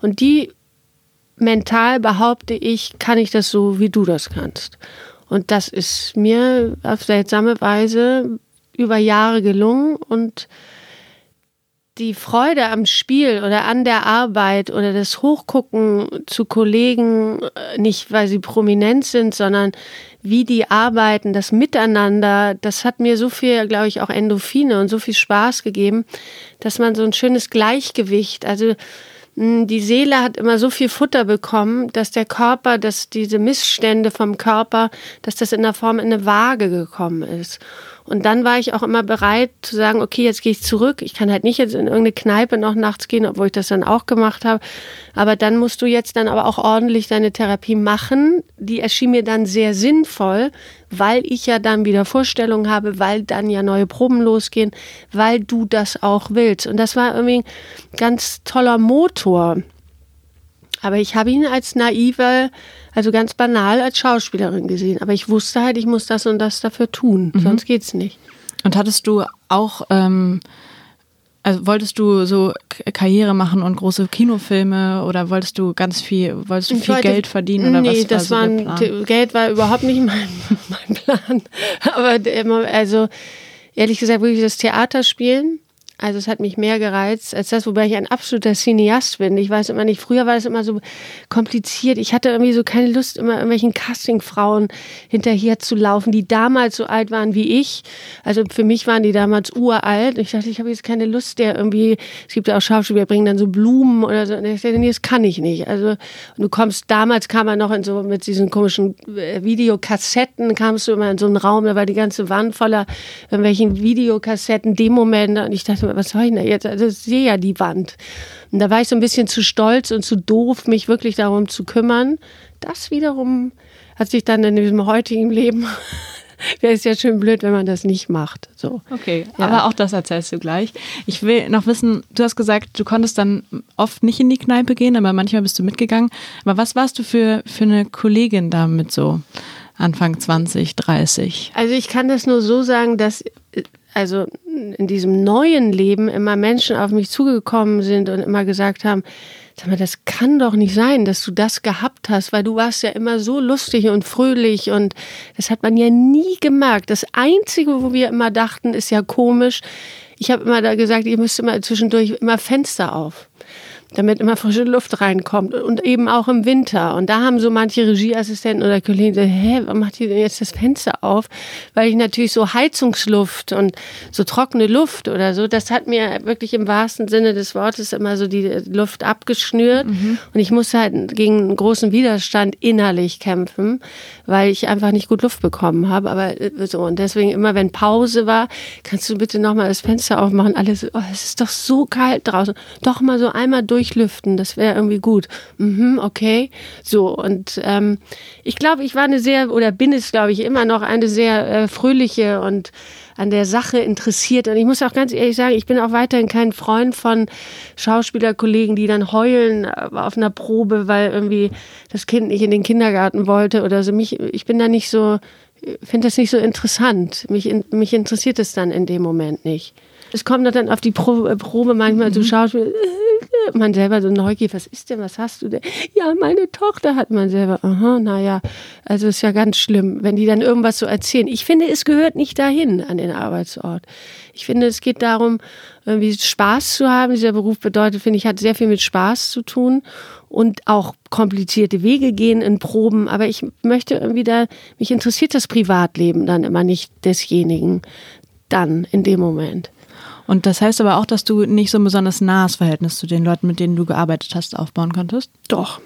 [0.00, 0.50] und die
[1.36, 4.78] mental behaupte ich, kann ich das so, wie du das kannst.
[5.28, 8.38] Und das ist mir auf seltsame Weise
[8.76, 10.48] über Jahre gelungen und
[11.98, 18.10] die Freude am Spiel oder an der Arbeit oder das Hochgucken zu Kollegen, äh, nicht
[18.10, 19.72] weil sie prominent sind, sondern
[20.22, 24.88] wie die arbeiten, das Miteinander, das hat mir so viel, glaube ich, auch Endorphine und
[24.88, 26.06] so viel Spaß gegeben,
[26.60, 28.74] dass man so ein schönes Gleichgewicht, also
[29.36, 34.10] hm, die Seele hat immer so viel Futter bekommen, dass der Körper, dass diese Missstände
[34.10, 37.58] vom Körper, dass das in der Form in eine Waage gekommen ist.
[38.12, 41.00] Und dann war ich auch immer bereit zu sagen, okay, jetzt gehe ich zurück.
[41.00, 43.82] Ich kann halt nicht jetzt in irgendeine Kneipe noch nachts gehen, obwohl ich das dann
[43.82, 44.62] auch gemacht habe.
[45.14, 48.42] Aber dann musst du jetzt dann aber auch ordentlich deine Therapie machen.
[48.58, 50.52] Die erschien mir dann sehr sinnvoll,
[50.90, 54.72] weil ich ja dann wieder Vorstellungen habe, weil dann ja neue Proben losgehen,
[55.10, 56.66] weil du das auch willst.
[56.66, 59.62] Und das war irgendwie ein ganz toller Motor.
[60.82, 62.50] Aber ich habe ihn als naive,
[62.94, 65.00] also ganz banal als Schauspielerin gesehen.
[65.00, 67.40] Aber ich wusste halt, ich muss das und das dafür tun, mhm.
[67.40, 68.18] sonst geht's nicht.
[68.64, 70.40] Und hattest du auch, ähm,
[71.42, 72.52] also wolltest du so
[72.92, 77.26] Karriere machen und große Kinofilme oder wolltest du ganz viel, wolltest du viel wollte, Geld
[77.26, 80.28] verdienen oder nee, was das war so war Geld war überhaupt nicht mein,
[80.68, 81.42] mein Plan.
[81.94, 83.08] Aber also
[83.74, 85.58] ehrlich gesagt würde ich das Theater spielen
[86.02, 89.36] also es hat mich mehr gereizt als das, wobei ich ein absoluter Cineast bin.
[89.36, 90.80] Ich weiß immer nicht, früher war das immer so
[91.28, 91.96] kompliziert.
[91.96, 94.66] Ich hatte irgendwie so keine Lust, immer irgendwelchen Castingfrauen
[95.08, 97.82] hinterher zu laufen, die damals so alt waren wie ich.
[98.24, 100.18] Also für mich waren die damals uralt.
[100.18, 103.24] Ich dachte, ich habe jetzt keine Lust, der irgendwie, es gibt ja auch Schauspieler, bringen
[103.24, 104.34] dann so Blumen oder so.
[104.34, 105.68] Und ich dachte, nee, das kann ich nicht.
[105.68, 105.94] Also
[106.36, 110.92] du kommst, damals kam man noch in so, mit diesen komischen äh, Videokassetten, kamst du
[110.92, 112.86] immer in so einen Raum, da war die ganze Wand voller
[113.30, 115.44] irgendwelchen Videokassetten, Demomente.
[115.44, 116.66] Und ich dachte, was soll ich denn jetzt?
[116.66, 117.96] Also ich sehe ja die Wand.
[118.50, 121.48] Und da war ich so ein bisschen zu stolz und zu doof, mich wirklich darum
[121.48, 122.18] zu kümmern.
[122.60, 123.52] Das wiederum
[123.96, 125.66] hat sich dann in diesem heutigen Leben
[126.60, 128.48] wäre es ja schön blöd, wenn man das nicht macht.
[128.56, 128.82] So.
[128.90, 129.46] Okay, ja.
[129.46, 130.72] aber auch das erzählst du gleich.
[131.06, 133.44] Ich will noch wissen, du hast gesagt, du konntest dann
[133.76, 136.10] oft nicht in die Kneipe gehen, aber manchmal bist du mitgegangen.
[136.44, 139.20] Aber was warst du für, für eine Kollegin damit so?
[139.78, 141.52] Anfang 20, 30?
[141.54, 143.24] Also ich kann das nur so sagen, dass
[143.94, 149.02] also in diesem neuen Leben immer Menschen auf mich zugekommen sind und immer gesagt haben,
[149.56, 152.82] sag mal, das kann doch nicht sein, dass du das gehabt hast, weil du warst
[152.82, 154.94] ja immer so lustig und fröhlich und
[155.36, 156.90] das hat man ja nie gemerkt.
[156.90, 159.60] Das Einzige, wo wir immer dachten, ist ja komisch.
[160.18, 163.28] Ich habe immer da gesagt, ihr müsst immer zwischendurch immer Fenster auf
[163.94, 166.94] damit immer frische Luft reinkommt und eben auch im Winter.
[166.94, 170.40] Und da haben so manche Regieassistenten oder Kollegen gesagt, hä, warum macht ihr denn jetzt
[170.40, 171.28] das Fenster auf?
[171.74, 173.76] Weil ich natürlich so Heizungsluft und
[174.10, 178.16] so trockene Luft oder so, das hat mir wirklich im wahrsten Sinne des Wortes immer
[178.16, 179.86] so die Luft abgeschnürt.
[179.86, 180.18] Mhm.
[180.32, 183.80] Und ich musste halt gegen einen großen Widerstand innerlich kämpfen,
[184.26, 186.10] weil ich einfach nicht gut Luft bekommen habe.
[186.10, 188.48] Aber äh, so, und deswegen immer, wenn Pause war,
[188.82, 190.56] kannst du bitte nochmal das Fenster aufmachen.
[190.56, 192.54] Alles, oh, es ist doch so kalt draußen.
[192.82, 195.28] Doch mal so einmal durch durchlüften, das wäre irgendwie gut.
[195.58, 196.50] Mhm, okay.
[196.82, 197.98] So, und ähm,
[198.44, 201.48] ich glaube, ich war eine sehr, oder bin es, glaube ich, immer noch eine sehr
[201.48, 202.70] äh, fröhliche und
[203.16, 204.48] an der Sache interessiert.
[204.48, 207.26] Und ich muss auch ganz ehrlich sagen, ich bin auch weiterhin kein Freund von
[207.76, 211.50] Schauspielerkollegen, die dann heulen äh, auf einer Probe, weil irgendwie
[211.90, 213.92] das Kind nicht in den Kindergarten wollte oder so.
[213.92, 215.18] Mich, ich bin da nicht so,
[215.82, 217.26] finde das nicht so interessant.
[217.28, 219.74] Mich, mich interessiert es dann in dem Moment nicht.
[220.12, 222.14] Es kommt dann auf die Probe manchmal mhm.
[222.14, 222.74] zu Schauspiel
[223.54, 225.60] man selber so neugierig, was ist denn, was hast du denn?
[225.94, 228.40] Ja, meine Tochter hat man selber, aha, naja,
[228.84, 231.26] also ist ja ganz schlimm, wenn die dann irgendwas so erzählen.
[231.26, 233.84] Ich finde, es gehört nicht dahin an den Arbeitsort.
[234.32, 235.38] Ich finde, es geht darum,
[235.84, 237.12] irgendwie Spaß zu haben.
[237.12, 239.82] Dieser Beruf bedeutet, finde ich, hat sehr viel mit Spaß zu tun
[240.28, 243.08] und auch komplizierte Wege gehen in Proben.
[243.08, 244.46] Aber ich möchte irgendwie da,
[244.78, 247.82] mich interessiert das Privatleben dann immer nicht desjenigen
[248.48, 249.70] dann in dem Moment.
[250.26, 253.24] Und das heißt aber auch, dass du nicht so ein besonders nahes Verhältnis zu den
[253.24, 255.30] Leuten, mit denen du gearbeitet hast, aufbauen konntest?
[255.48, 255.80] Doch,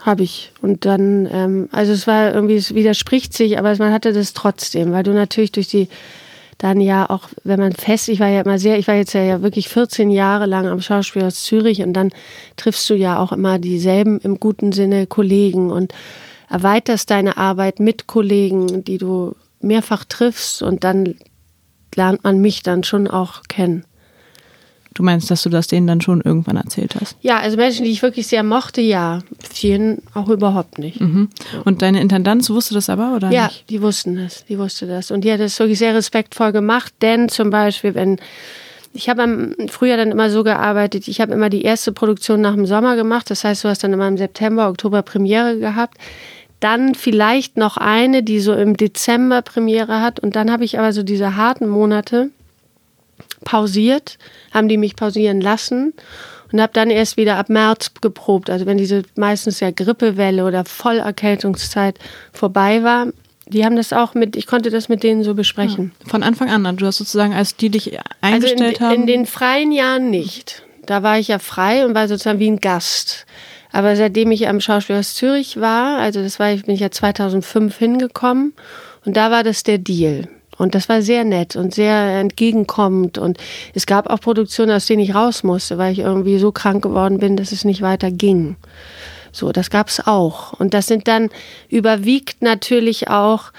[0.00, 0.52] habe ich.
[0.60, 4.92] Und dann, ähm, also es war irgendwie, es widerspricht sich, aber man hatte das trotzdem,
[4.92, 5.88] weil du natürlich durch die
[6.58, 9.22] dann ja auch, wenn man fest, ich war ja immer sehr, ich war jetzt ja,
[9.22, 12.10] ja wirklich 14 Jahre lang am Schauspielhaus Zürich und dann
[12.56, 15.92] triffst du ja auch immer dieselben im guten Sinne Kollegen und
[16.48, 21.16] erweiterst deine Arbeit mit Kollegen, die du mehrfach triffst und dann
[21.96, 23.84] lernt man mich dann schon auch kennen.
[24.96, 27.18] Du meinst, dass du das denen dann schon irgendwann erzählt hast?
[27.20, 29.20] Ja, also Menschen, die ich wirklich sehr mochte, ja.
[29.52, 31.02] Vielen auch überhaupt nicht.
[31.02, 31.28] Mhm.
[31.66, 33.68] Und deine Intendanz wusste das aber, oder ja, nicht?
[33.68, 34.46] Die wussten das.
[34.46, 35.10] Die wusste das.
[35.10, 38.18] Und die hat das wirklich sehr respektvoll gemacht, denn zum Beispiel, wenn
[38.94, 42.64] ich habe früher dann immer so gearbeitet, ich habe immer die erste Produktion nach dem
[42.64, 43.28] Sommer gemacht.
[43.28, 45.98] Das heißt, du hast dann immer im September, Oktober Premiere gehabt
[46.60, 50.20] dann vielleicht noch eine, die so im Dezember Premiere hat.
[50.20, 52.30] Und dann habe ich aber so diese harten Monate
[53.44, 54.18] pausiert,
[54.52, 55.94] haben die mich pausieren lassen
[56.52, 58.50] und habe dann erst wieder ab März geprobt.
[58.50, 61.98] Also wenn diese meistens ja Grippewelle oder Vollerkältungszeit
[62.32, 63.08] vorbei war,
[63.48, 65.92] die haben das auch mit, ich konnte das mit denen so besprechen.
[66.02, 68.94] Ja, von Anfang an, du hast sozusagen, als die dich eingestellt also in, haben.
[69.02, 70.62] In den freien Jahren nicht.
[70.84, 73.26] Da war ich ja frei und war sozusagen wie ein Gast.
[73.76, 78.54] Aber seitdem ich am Schauspielhaus Zürich war, also das war, ich bin ja 2005 hingekommen
[79.04, 80.28] und da war das der Deal.
[80.56, 83.18] Und das war sehr nett und sehr entgegenkommend.
[83.18, 83.36] Und
[83.74, 87.18] es gab auch Produktionen, aus denen ich raus musste, weil ich irgendwie so krank geworden
[87.18, 88.56] bin, dass es nicht weiter ging.
[89.30, 90.54] So, das gab es auch.
[90.54, 91.28] Und das sind dann
[91.68, 93.52] überwiegt natürlich auch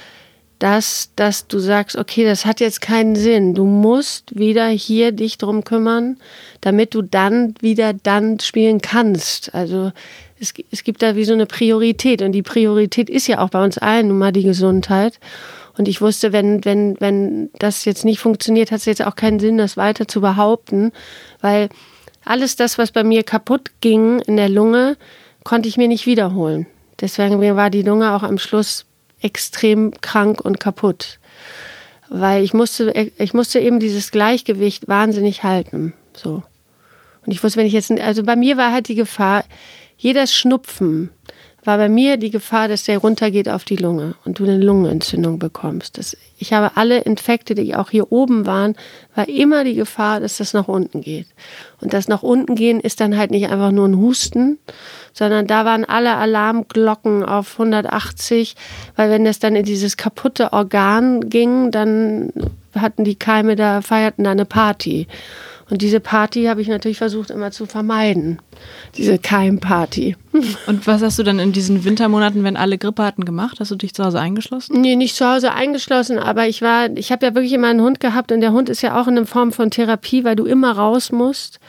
[0.60, 3.54] dass, dass du sagst, okay, das hat jetzt keinen Sinn.
[3.54, 6.18] Du musst wieder hier dich drum kümmern,
[6.62, 9.54] damit du dann wieder dann spielen kannst.
[9.54, 9.92] Also
[10.40, 13.64] es, es gibt da wie so eine Priorität und die Priorität ist ja auch bei
[13.64, 15.20] uns allen nun mal die Gesundheit.
[15.78, 19.40] Und ich wusste, wenn, wenn, wenn das jetzt nicht funktioniert, hat es jetzt auch keinen
[19.40, 20.92] Sinn, das weiter zu behaupten,
[21.40, 21.70] weil
[22.26, 24.98] alles das, was bei mir kaputt ging in der Lunge,
[25.44, 26.66] konnte ich mir nicht wiederholen.
[27.00, 28.86] Deswegen war die Lunge auch am Schluss
[29.22, 31.20] extrem krank und kaputt.
[32.10, 35.94] Weil ich musste, ich musste eben dieses Gleichgewicht wahnsinnig halten.
[36.16, 36.44] So.
[37.26, 39.44] Und ich wusste, wenn ich jetzt, also bei mir war halt die Gefahr,
[39.98, 41.10] jeder Schnupfen
[41.68, 45.38] war bei mir die Gefahr, dass der runtergeht auf die Lunge und du eine Lungenentzündung
[45.38, 45.98] bekommst.
[45.98, 48.76] Das, ich habe alle Infekte, die auch hier oben waren,
[49.16, 51.28] war immer die Gefahr, dass das nach unten geht.
[51.82, 54.60] Und das nach unten gehen ist dann halt nicht einfach nur ein Husten,
[55.12, 58.56] sondern da waren alle Alarmglocken auf 180,
[58.96, 62.32] weil wenn das dann in dieses kaputte Organ ging, dann
[62.76, 65.08] hatten die Keime da, feierten da eine Party.
[65.70, 68.42] Und diese Party habe ich natürlich versucht immer zu vermeiden.
[68.96, 70.16] Diese Keimparty.
[70.68, 73.60] Und was hast du dann in diesen Wintermonaten, wenn alle Grippe hatten, gemacht?
[73.60, 74.80] Hast du dich zu Hause eingeschlossen?
[74.80, 78.00] Nee, nicht zu Hause eingeschlossen, aber ich war, ich habe ja wirklich immer einen Hund
[78.00, 80.72] gehabt und der Hund ist ja auch in einer Form von Therapie, weil du immer
[80.72, 81.60] raus musst.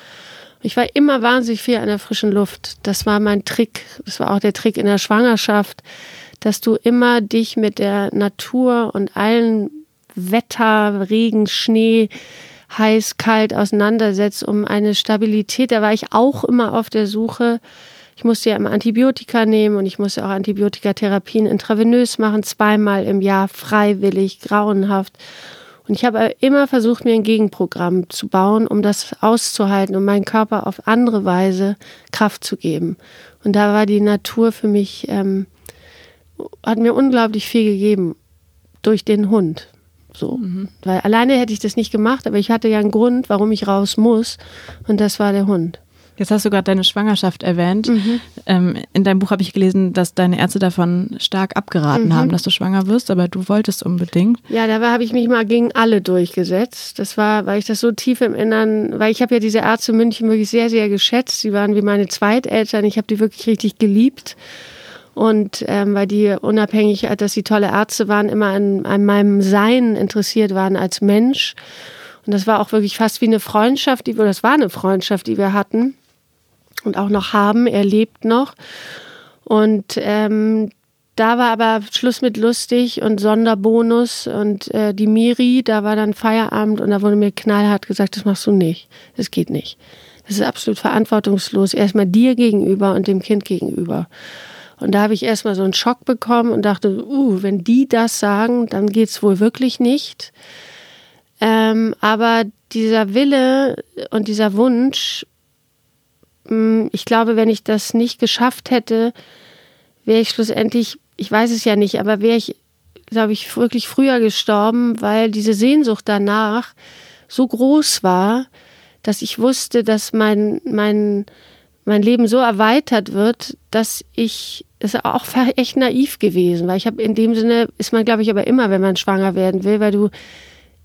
[0.63, 2.79] Ich war immer wahnsinnig viel an der frischen Luft.
[2.85, 3.83] Das war mein Trick.
[4.05, 5.83] Das war auch der Trick in der Schwangerschaft,
[6.41, 9.71] dass du immer dich mit der Natur und allen
[10.15, 12.09] Wetter, Regen, Schnee,
[12.77, 15.73] heiß, kalt auseinandersetzt, um eine Stabilität.
[15.73, 17.61] Da war ich auch immer auf der Suche.
[18.17, 23.21] Ich musste ja immer Antibiotika nehmen und ich musste auch Antibiotikatherapien intravenös machen, zweimal im
[23.21, 25.17] Jahr, freiwillig, grauenhaft.
[25.87, 30.27] Und ich habe immer versucht, mir ein Gegenprogramm zu bauen, um das auszuhalten, um meinem
[30.27, 31.77] Körper auf andere Weise
[32.13, 32.99] Kraft zu geben.
[33.43, 35.47] Und da war die Natur für mich, ähm,
[36.65, 38.17] hat mir unglaublich viel gegeben
[38.83, 39.69] durch den Hund.
[40.19, 40.37] So.
[40.37, 40.69] Mhm.
[40.83, 43.69] Weil alleine hätte ich das nicht gemacht, aber ich hatte ja einen Grund, warum ich
[43.69, 44.37] raus muss.
[44.89, 45.79] Und das war der Hund.
[46.17, 47.87] Jetzt hast du gerade deine Schwangerschaft erwähnt.
[47.87, 48.21] Mhm.
[48.45, 52.15] Ähm, in deinem Buch habe ich gelesen, dass deine Ärzte davon stark abgeraten mhm.
[52.15, 54.41] haben, dass du schwanger wirst, aber du wolltest unbedingt.
[54.49, 56.99] Ja, da habe ich mich mal gegen alle durchgesetzt.
[56.99, 59.93] Das war, weil ich das so tief im Innern, weil ich habe ja diese Ärzte
[59.93, 61.41] in München wirklich sehr, sehr geschätzt.
[61.41, 62.85] Sie waren wie meine Zweiteltern.
[62.85, 64.37] Ich habe die wirklich richtig geliebt.
[65.19, 69.97] Und ähm, weil die unabhängig, dass sie tolle Ärzte waren, immer an, an meinem Sein
[69.97, 71.57] interessiert waren als Mensch.
[72.25, 75.27] Und das war auch wirklich fast wie eine Freundschaft, die, oder das war eine Freundschaft,
[75.27, 75.97] die wir hatten
[76.85, 77.67] und auch noch haben.
[77.67, 78.55] Er lebt noch.
[79.43, 80.71] Und ähm,
[81.17, 86.15] da war aber Schluss mit lustig und Sonderbonus und äh, die Miri, da war dann
[86.15, 88.89] Feierabend und da wurde mir knallhart gesagt, das machst du nicht.
[89.17, 89.79] Das geht nicht.
[90.29, 91.75] Das ist absolut verantwortungslos.
[91.75, 94.07] Erstmal dir gegenüber und dem Kind gegenüber.
[94.81, 98.19] Und da habe ich erstmal so einen Schock bekommen und dachte, uh, wenn die das
[98.19, 100.33] sagen, dann geht es wohl wirklich nicht.
[101.41, 105.27] Ähm, aber dieser Wille und dieser Wunsch,
[106.45, 109.13] mh, hm, ich glaube, wenn ich das nicht geschafft hätte,
[110.05, 112.57] wäre ich schlussendlich, ich weiß es ja nicht, aber wäre ich,
[113.07, 116.75] glaube ich, wirklich früher gestorben, weil diese Sehnsucht danach
[117.29, 118.47] so groß war,
[119.03, 121.27] dass ich wusste, dass mein, mein,
[121.85, 125.25] mein Leben so erweitert wird, dass ich ist auch
[125.57, 128.71] echt naiv gewesen, weil ich habe in dem Sinne ist man glaube ich aber immer,
[128.71, 130.11] wenn man schwanger werden will, weil du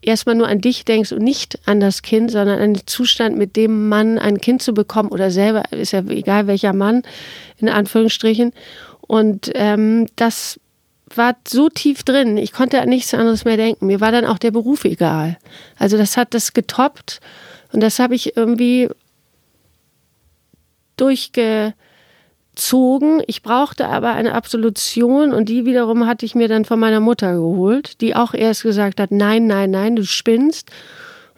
[0.02, 3.56] erstmal nur an dich denkst und nicht an das Kind, sondern an den Zustand, mit
[3.56, 7.04] dem Mann ein Kind zu bekommen oder selber ist ja egal welcher Mann
[7.58, 8.52] in Anführungsstrichen
[9.02, 10.60] und ähm, das
[11.16, 13.86] war so tief drin, ich konnte an nichts anderes mehr denken.
[13.88, 15.38] Mir war dann auch der Beruf egal.
[15.78, 17.20] Also das hat das getoppt
[17.72, 18.90] und das habe ich irgendwie
[22.54, 23.22] durchgezogen.
[23.28, 27.34] Ich brauchte aber eine Absolution und die wiederum hatte ich mir dann von meiner Mutter
[27.34, 30.70] geholt, die auch erst gesagt hat, nein, nein, nein, du spinnst.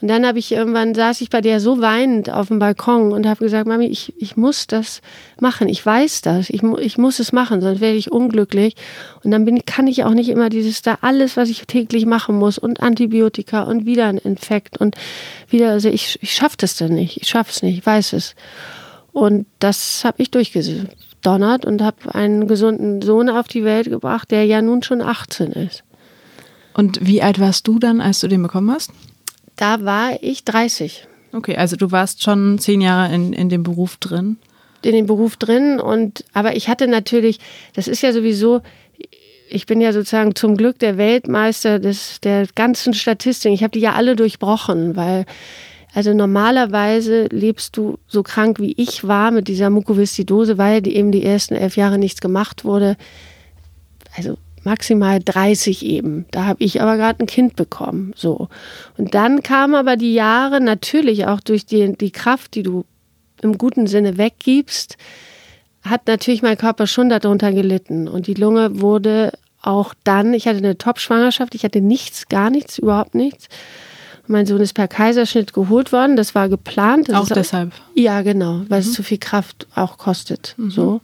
[0.01, 3.25] Und dann habe ich irgendwann saß ich bei der so weinend auf dem Balkon und
[3.25, 5.01] habe gesagt, Mami, ich, ich muss das
[5.39, 5.69] machen.
[5.69, 6.49] Ich weiß das.
[6.49, 8.75] Ich, ich muss es machen, sonst werde ich unglücklich.
[9.23, 12.36] Und dann bin, kann ich auch nicht immer dieses da alles, was ich täglich machen
[12.36, 14.95] muss und Antibiotika und wieder ein Infekt und
[15.49, 17.21] wieder, also ich, ich schaffe das dann nicht.
[17.21, 17.78] Ich schaffe es nicht.
[17.78, 18.36] Ich weiß es.
[19.15, 24.43] Und das habe ich durchgedonnert und habe einen gesunden Sohn auf die Welt gebracht, der
[24.43, 25.86] ja nun schon 18 ist.
[26.73, 28.91] Und wie alt warst du dann, als du den bekommen hast?
[29.56, 31.08] Da war ich 30.
[31.32, 34.36] Okay, also du warst schon zehn Jahre in, in dem Beruf drin.
[34.84, 37.39] In dem Beruf drin und aber ich hatte natürlich,
[37.73, 38.63] das ist ja sowieso,
[39.49, 43.56] ich bin ja sozusagen zum Glück der Weltmeister des, der ganzen Statistiken.
[43.56, 45.25] Ich habe die ja alle durchbrochen, weil
[45.96, 51.14] also normalerweise lebst du so krank wie ich war mit dieser Mukoviszidose, weil die eben
[51.14, 52.98] die ersten elf Jahre nichts gemacht wurde.
[54.18, 56.26] Also maximal 30 eben.
[56.32, 58.12] Da habe ich aber gerade ein Kind bekommen.
[58.18, 58.50] So.
[58.98, 62.84] Und dann kamen aber die Jahre natürlich auch durch die, die Kraft, die du
[63.42, 64.98] im guten Sinne weggibst,
[65.82, 68.10] hat natürlich mein Körper schon darunter gelitten.
[68.10, 69.32] Und die Lunge wurde
[69.62, 73.48] auch dann, ich hatte eine Top-Schwangerschaft, ich hatte nichts, gar nichts, überhaupt nichts.
[74.28, 77.10] Mein Sohn ist per Kaiserschnitt geholt worden, das war geplant.
[77.10, 77.72] Das auch deshalb?
[77.94, 78.88] Ja, genau, weil mhm.
[78.88, 80.56] es zu viel Kraft auch kostet.
[80.58, 80.72] Mhm.
[80.72, 81.02] So.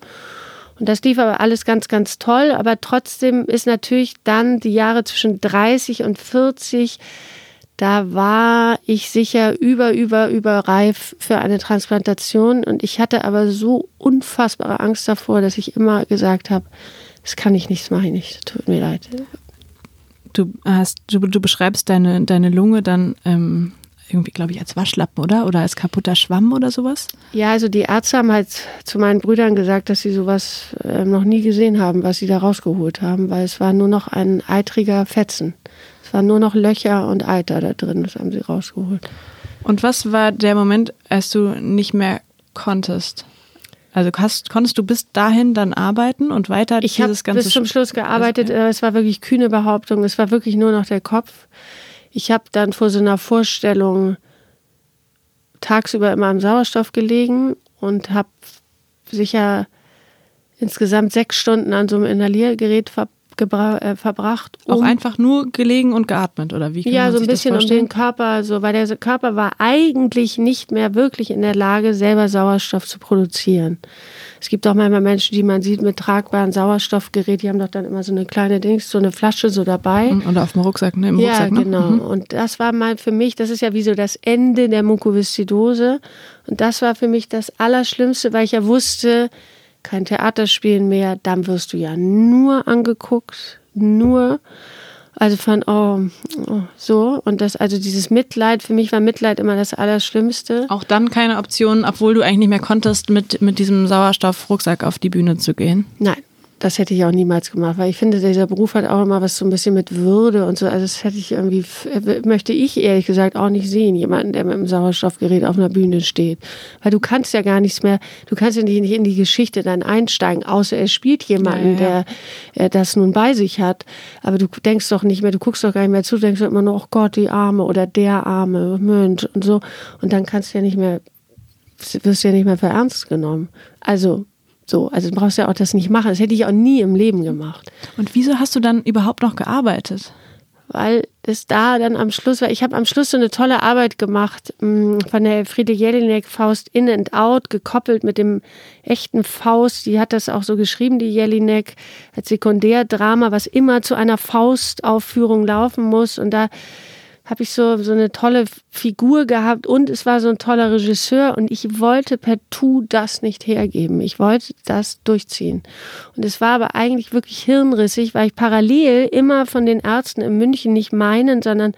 [0.80, 2.52] Und das lief aber alles ganz, ganz toll.
[2.52, 6.98] Aber trotzdem ist natürlich dann die Jahre zwischen 30 und 40,
[7.78, 12.64] da war ich sicher über, über, überreif für eine Transplantation.
[12.64, 16.66] Und ich hatte aber so unfassbare Angst davor, dass ich immer gesagt habe,
[17.24, 19.08] das kann ich nicht, das mache ich nicht, tut mir leid.
[20.34, 23.74] Du hast, du, du beschreibst deine, deine Lunge dann ähm,
[24.10, 25.46] irgendwie, glaube ich, als Waschlappen, oder?
[25.46, 27.08] Oder als kaputter Schwamm oder sowas?
[27.34, 28.50] Ja, also die Ärzte haben halt
[28.84, 32.38] zu meinen Brüdern gesagt, dass sie sowas äh, noch nie gesehen haben, was sie da
[32.38, 35.54] rausgeholt haben, weil es war nur noch ein eitriger Fetzen.
[36.04, 39.10] Es waren nur noch Löcher und Eiter da drin, das haben sie rausgeholt.
[39.64, 42.22] Und was war der Moment, als du nicht mehr
[42.54, 43.26] konntest?
[43.94, 47.66] Also hast, konntest du bis dahin dann arbeiten und weiter ich dieses ganze bis zum
[47.66, 48.50] Schluss gearbeitet.
[48.50, 48.68] Ja.
[48.68, 50.04] Äh, es war wirklich kühne Behauptung.
[50.04, 51.48] Es war wirklich nur noch der Kopf.
[52.12, 54.18] Ich habe dann vor so einer Vorstellung
[55.60, 58.30] tagsüber immer am Sauerstoff gelegen und habe
[59.12, 59.68] sicher
[60.58, 64.58] insgesamt sechs Stunden an so einem Inhaliergerät verbracht äh, verbracht.
[64.66, 66.90] Um auch einfach nur gelegen und geatmet, oder wie?
[66.90, 70.96] ja, so ein bisschen um den Körper, so, weil der Körper war eigentlich nicht mehr
[70.96, 73.80] wirklich in der Lage, selber Sauerstoff zu produzieren.
[74.42, 77.86] Es gibt auch manchmal Menschen, die man sieht mit tragbaren Sauerstoffgerät, die haben doch dann
[77.86, 80.12] immer so eine kleine Dings, so eine Flasche so dabei.
[80.12, 81.10] Mhm, oder auf dem Rucksack, ne?
[81.10, 81.64] Im ja, Rucksack, ne?
[81.64, 81.90] genau.
[81.92, 82.00] Mhm.
[82.00, 86.00] Und das war mal für mich, das ist ja wie so das Ende der Mukoviszidose.
[86.48, 89.30] Und das war für mich das Allerschlimmste, weil ich ja wusste,
[89.84, 94.40] kein Theaterspielen mehr, dann wirst du ja nur angeguckt, nur.
[95.16, 96.10] Also von, oh,
[96.48, 97.22] oh, so.
[97.26, 100.66] Und das, also dieses Mitleid, für mich war Mitleid immer das Allerschlimmste.
[100.70, 105.00] Auch dann keine Option, obwohl du eigentlich nicht mehr konntest, mit, mit diesem Sauerstoffrucksack auf
[105.00, 105.86] die Bühne zu gehen?
[106.00, 106.24] Nein
[106.62, 109.36] das hätte ich auch niemals gemacht, weil ich finde, dieser Beruf hat auch immer was
[109.36, 110.68] so ein bisschen mit Würde und so.
[110.68, 114.44] Also das hätte ich irgendwie, äh, möchte ich ehrlich gesagt auch nicht sehen, jemanden, der
[114.44, 116.38] mit einem Sauerstoffgerät auf einer Bühne steht.
[116.84, 119.82] Weil du kannst ja gar nichts mehr, du kannst ja nicht in die Geschichte dann
[119.82, 122.06] einsteigen, außer er spielt jemanden, ja, ja.
[122.56, 123.84] der das nun bei sich hat.
[124.22, 126.42] Aber du denkst doch nicht mehr, du guckst doch gar nicht mehr zu, du denkst
[126.42, 129.62] immer nur, oh Gott, die Arme oder der Arme, Mensch und so.
[130.00, 131.02] Und dann kannst du ja nicht mehr,
[132.04, 133.50] wirst du ja nicht mehr für ernst genommen.
[133.80, 134.28] Also
[134.66, 136.10] so, also du brauchst ja auch das nicht machen.
[136.10, 137.72] Das hätte ich auch nie im Leben gemacht.
[137.98, 140.14] Und wieso hast du dann überhaupt noch gearbeitet?
[140.74, 143.98] Weil es da dann am Schluss war, ich habe am Schluss so eine tolle Arbeit
[143.98, 148.42] gemacht mm, von der Friede Jelinek Faust In and Out, gekoppelt mit dem
[148.84, 149.86] echten Faust.
[149.86, 151.76] Die hat das auch so geschrieben, die Jelinek,
[152.16, 156.18] als Sekundärdrama, was immer zu einer Faustaufführung laufen muss.
[156.18, 156.48] Und da
[157.26, 161.38] habe ich so, so eine tolle Figur gehabt und es war so ein toller Regisseur
[161.38, 164.02] und ich wollte per Tu das nicht hergeben.
[164.02, 165.62] Ich wollte das durchziehen.
[166.18, 170.38] Und es war aber eigentlich wirklich hirnrissig, weil ich parallel immer von den Ärzten in
[170.38, 171.74] München nicht meinen, sondern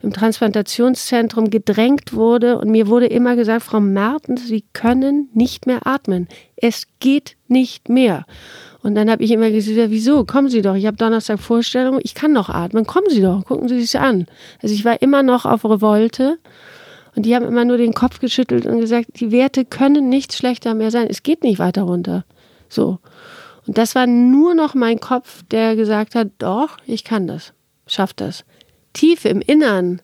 [0.00, 5.86] im Transplantationszentrum gedrängt wurde und mir wurde immer gesagt, Frau Mertens, Sie können nicht mehr
[5.86, 6.28] atmen.
[6.56, 8.26] Es geht nicht mehr.
[8.84, 10.26] Und dann habe ich immer gesagt, wieso?
[10.26, 10.74] Kommen Sie doch.
[10.74, 12.00] Ich habe Donnerstag Vorstellung.
[12.02, 12.84] Ich kann noch atmen.
[12.84, 13.42] Kommen Sie doch.
[13.46, 14.26] Gucken Sie sich an.
[14.60, 16.36] Also ich war immer noch auf Revolte.
[17.16, 20.74] Und die haben immer nur den Kopf geschüttelt und gesagt, die Werte können nicht schlechter
[20.74, 21.06] mehr sein.
[21.08, 22.26] Es geht nicht weiter runter.
[22.68, 22.98] So.
[23.66, 27.54] Und das war nur noch mein Kopf, der gesagt hat, doch, ich kann das.
[27.86, 28.44] Schaff das.
[28.92, 30.02] Tief im Innern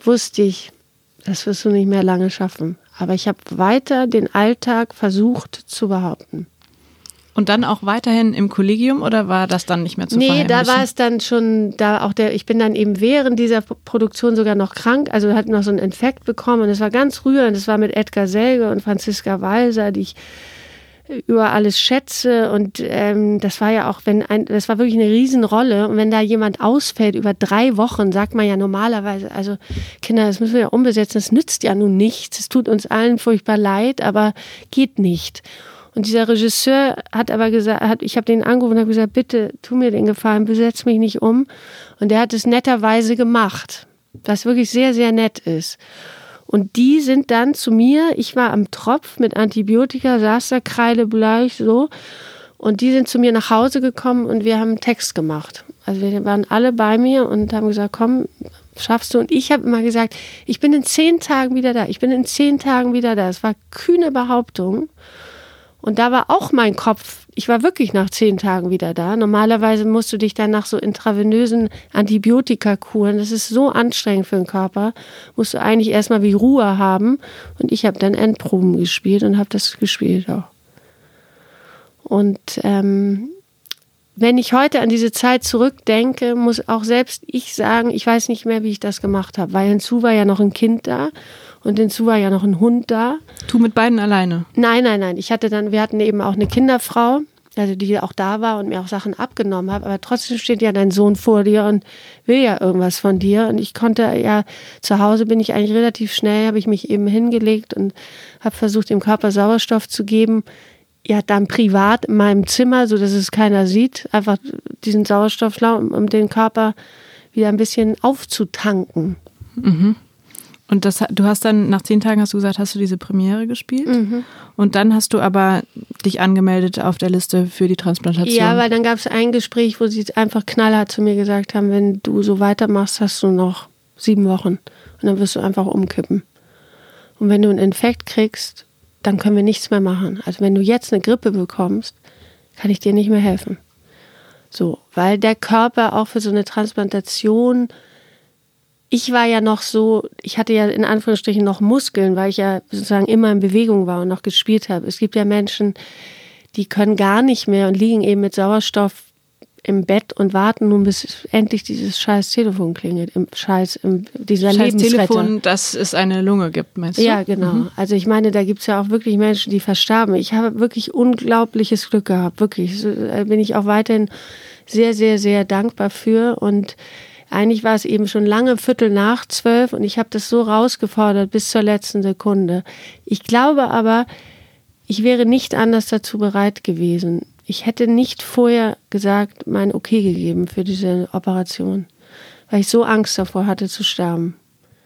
[0.00, 0.72] wusste ich,
[1.24, 2.76] das wirst du nicht mehr lange schaffen.
[2.98, 6.48] Aber ich habe weiter den Alltag versucht zu behaupten.
[7.40, 10.66] Und dann auch weiterhin im Kollegium oder war das dann nicht mehr zu Nee, da
[10.66, 14.54] war es dann schon, da auch der, ich bin dann eben während dieser Produktion sogar
[14.54, 16.64] noch krank, also hatte noch so einen Infekt bekommen.
[16.64, 20.16] Und es war ganz rührend, das war mit Edgar Selge und Franziska Walser, die ich
[21.26, 22.52] über alles schätze.
[22.52, 25.88] Und ähm, das war ja auch, wenn ein, das war wirklich eine Riesenrolle.
[25.88, 29.56] Und wenn da jemand ausfällt über drei Wochen, sagt man ja normalerweise, also
[30.02, 33.16] Kinder, das müssen wir ja umbesetzen, das nützt ja nun nichts, es tut uns allen
[33.16, 34.34] furchtbar leid, aber
[34.70, 35.42] geht nicht.
[35.94, 39.52] Und dieser Regisseur hat aber gesagt, hat, ich habe den angerufen und habe gesagt, bitte
[39.62, 41.46] tu mir den Gefallen, besetz mich nicht um.
[41.98, 43.86] Und der hat es netterweise gemacht,
[44.24, 45.78] was wirklich sehr, sehr nett ist.
[46.46, 51.54] Und die sind dann zu mir, ich war am Tropf mit Antibiotika, saß da kreidebleich
[51.54, 51.88] so.
[52.58, 55.64] Und die sind zu mir nach Hause gekommen und wir haben einen Text gemacht.
[55.86, 58.26] Also wir waren alle bei mir und haben gesagt, komm,
[58.76, 59.18] schaffst du.
[59.18, 60.14] Und ich habe immer gesagt,
[60.44, 61.86] ich bin in zehn Tagen wieder da.
[61.86, 63.28] Ich bin in zehn Tagen wieder da.
[63.28, 64.88] Es war kühne Behauptung.
[65.80, 69.16] Und da war auch mein Kopf, ich war wirklich nach zehn Tagen wieder da.
[69.16, 74.46] Normalerweise musst du dich dann nach so intravenösen Antibiotikakuren, das ist so anstrengend für den
[74.46, 74.92] Körper,
[75.36, 77.18] musst du eigentlich erstmal wie Ruhe haben.
[77.58, 80.44] Und ich habe dann Endproben gespielt und habe das gespielt auch.
[82.02, 83.30] Und ähm,
[84.16, 88.44] wenn ich heute an diese Zeit zurückdenke, muss auch selbst ich sagen, ich weiß nicht
[88.44, 91.08] mehr, wie ich das gemacht habe, weil hinzu war ja noch ein Kind da
[91.62, 93.18] und hinzu war ja noch ein Hund da.
[93.48, 94.46] Du mit beiden alleine?
[94.54, 95.16] Nein, nein, nein.
[95.16, 97.20] Ich hatte dann, wir hatten eben auch eine Kinderfrau,
[97.56, 99.84] also die auch da war und mir auch Sachen abgenommen hat.
[99.84, 101.84] Aber trotzdem steht ja dein Sohn vor dir und
[102.24, 103.48] will ja irgendwas von dir.
[103.48, 104.44] Und ich konnte ja
[104.80, 107.92] zu Hause bin ich eigentlich relativ schnell, habe ich mich eben hingelegt und
[108.40, 110.44] habe versucht, dem Körper Sauerstoff zu geben
[111.06, 114.36] ja, dann privat in meinem Zimmer, so dass es keiner sieht, einfach
[114.84, 116.74] diesen Sauerstoffschlauch, um den Körper
[117.32, 119.16] wieder ein bisschen aufzutanken.
[119.54, 119.96] Mhm.
[120.70, 123.48] Und das, du hast dann, nach zehn Tagen hast du gesagt, hast du diese Premiere
[123.48, 123.88] gespielt.
[123.88, 124.24] Mhm.
[124.56, 125.62] Und dann hast du aber
[126.04, 128.38] dich angemeldet auf der Liste für die Transplantation.
[128.38, 131.70] Ja, weil dann gab es ein Gespräch, wo sie einfach knallhart zu mir gesagt haben,
[131.70, 134.60] wenn du so weitermachst, hast du noch sieben Wochen.
[135.02, 136.22] Und dann wirst du einfach umkippen.
[137.18, 138.64] Und wenn du einen Infekt kriegst,
[139.02, 140.20] dann können wir nichts mehr machen.
[140.24, 141.96] Also wenn du jetzt eine Grippe bekommst,
[142.56, 143.58] kann ich dir nicht mehr helfen.
[144.50, 147.68] So, weil der Körper auch für so eine Transplantation,
[148.90, 152.60] ich war ja noch so, ich hatte ja in Anführungsstrichen noch Muskeln, weil ich ja
[152.70, 154.86] sozusagen immer in Bewegung war und noch gespielt habe.
[154.88, 155.74] Es gibt ja Menschen,
[156.56, 159.04] die können gar nicht mehr und liegen eben mit Sauerstoff
[159.62, 163.14] im Bett und warten nun, bis endlich dieses scheiß Telefon klingelt.
[163.14, 167.02] Im scheiß, im, dieser scheiß Telefon, dass es eine Lunge gibt, meinst du?
[167.02, 167.52] Ja, genau.
[167.52, 167.70] Mhm.
[167.76, 170.14] Also ich meine, da gibt es ja auch wirklich Menschen, die verstarben.
[170.14, 172.82] Ich habe wirklich unglaubliches Glück gehabt, wirklich.
[172.82, 174.08] Da bin ich auch weiterhin
[174.66, 176.36] sehr, sehr, sehr dankbar für.
[176.40, 176.76] Und
[177.30, 181.30] eigentlich war es eben schon lange Viertel nach zwölf und ich habe das so rausgefordert
[181.30, 182.64] bis zur letzten Sekunde.
[183.04, 184.06] Ich glaube aber,
[184.86, 190.46] ich wäre nicht anders dazu bereit gewesen ich hätte nicht vorher gesagt, mein Okay gegeben
[190.46, 191.86] für diese Operation,
[192.48, 194.36] weil ich so Angst davor hatte zu sterben.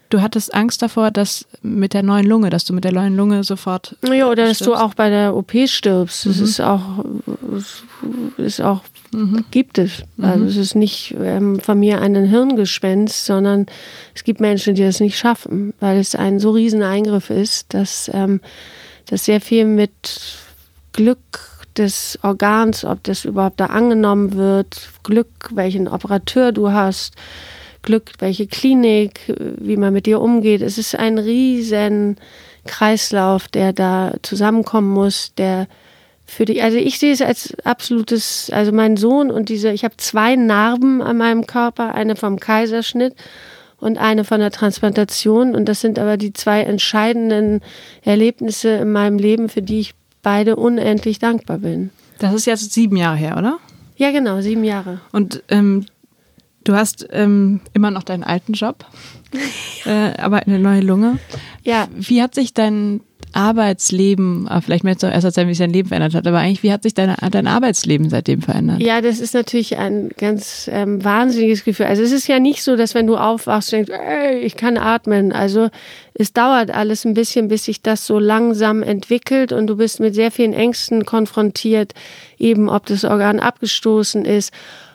[0.09, 3.43] Du hattest Angst davor, dass mit der neuen Lunge, dass du mit der neuen Lunge
[3.43, 3.95] sofort.
[4.03, 4.61] Ja, oder stirbst.
[4.61, 6.25] dass du auch bei der OP stirbst.
[6.25, 6.43] Das mhm.
[6.43, 7.05] ist auch,
[8.37, 8.81] ist auch,
[9.15, 9.45] mhm.
[9.51, 10.03] gibt es.
[10.21, 10.47] Also mhm.
[10.47, 13.65] es ist nicht ähm, von mir ein Hirngespenst, sondern
[14.13, 18.09] es gibt Menschen, die das nicht schaffen, weil es ein so riesen Eingriff ist, dass
[18.13, 18.41] ähm,
[19.07, 19.93] das sehr viel mit
[20.93, 21.19] Glück
[21.77, 27.15] des Organs, ob das überhaupt da angenommen wird, Glück, welchen Operateur du hast,
[27.81, 30.61] Glück, welche Klinik, wie man mit dir umgeht.
[30.61, 32.17] Es ist ein riesen
[32.65, 35.67] Kreislauf, der da zusammenkommen muss, der
[36.25, 39.97] für die, also ich sehe es als absolutes, also mein Sohn und diese, ich habe
[39.97, 43.15] zwei Narben an meinem Körper, eine vom Kaiserschnitt
[43.77, 47.61] und eine von der Transplantation und das sind aber die zwei entscheidenden
[48.03, 51.91] Erlebnisse in meinem Leben, für die ich beide unendlich dankbar bin.
[52.17, 53.59] Das ist jetzt sieben Jahre her, oder?
[53.97, 55.01] Ja, genau, sieben Jahre.
[55.11, 55.85] Und ähm,
[56.63, 58.85] du hast ähm, immer noch deinen alten Job,
[59.85, 61.19] äh, aber eine neue Lunge.
[61.63, 61.87] Ja.
[61.95, 63.01] Wie hat sich dein
[63.35, 66.63] Arbeitsleben, ah, vielleicht möchtest du erst erzählen, wie sich dein Leben verändert hat, aber eigentlich,
[66.63, 68.79] wie hat sich deine, dein Arbeitsleben seitdem verändert?
[68.79, 71.87] Ja, das ist natürlich ein ganz ähm, wahnsinniges Gefühl.
[71.87, 75.33] Also es ist ja nicht so, dass wenn du aufwachst, denkst, ey, ich kann atmen.
[75.33, 75.67] Also
[76.13, 80.15] es dauert alles ein bisschen, bis sich das so langsam entwickelt und du bist mit
[80.15, 81.93] sehr vielen Ängsten konfrontiert,
[82.39, 84.53] eben ob das Organ abgestoßen ist,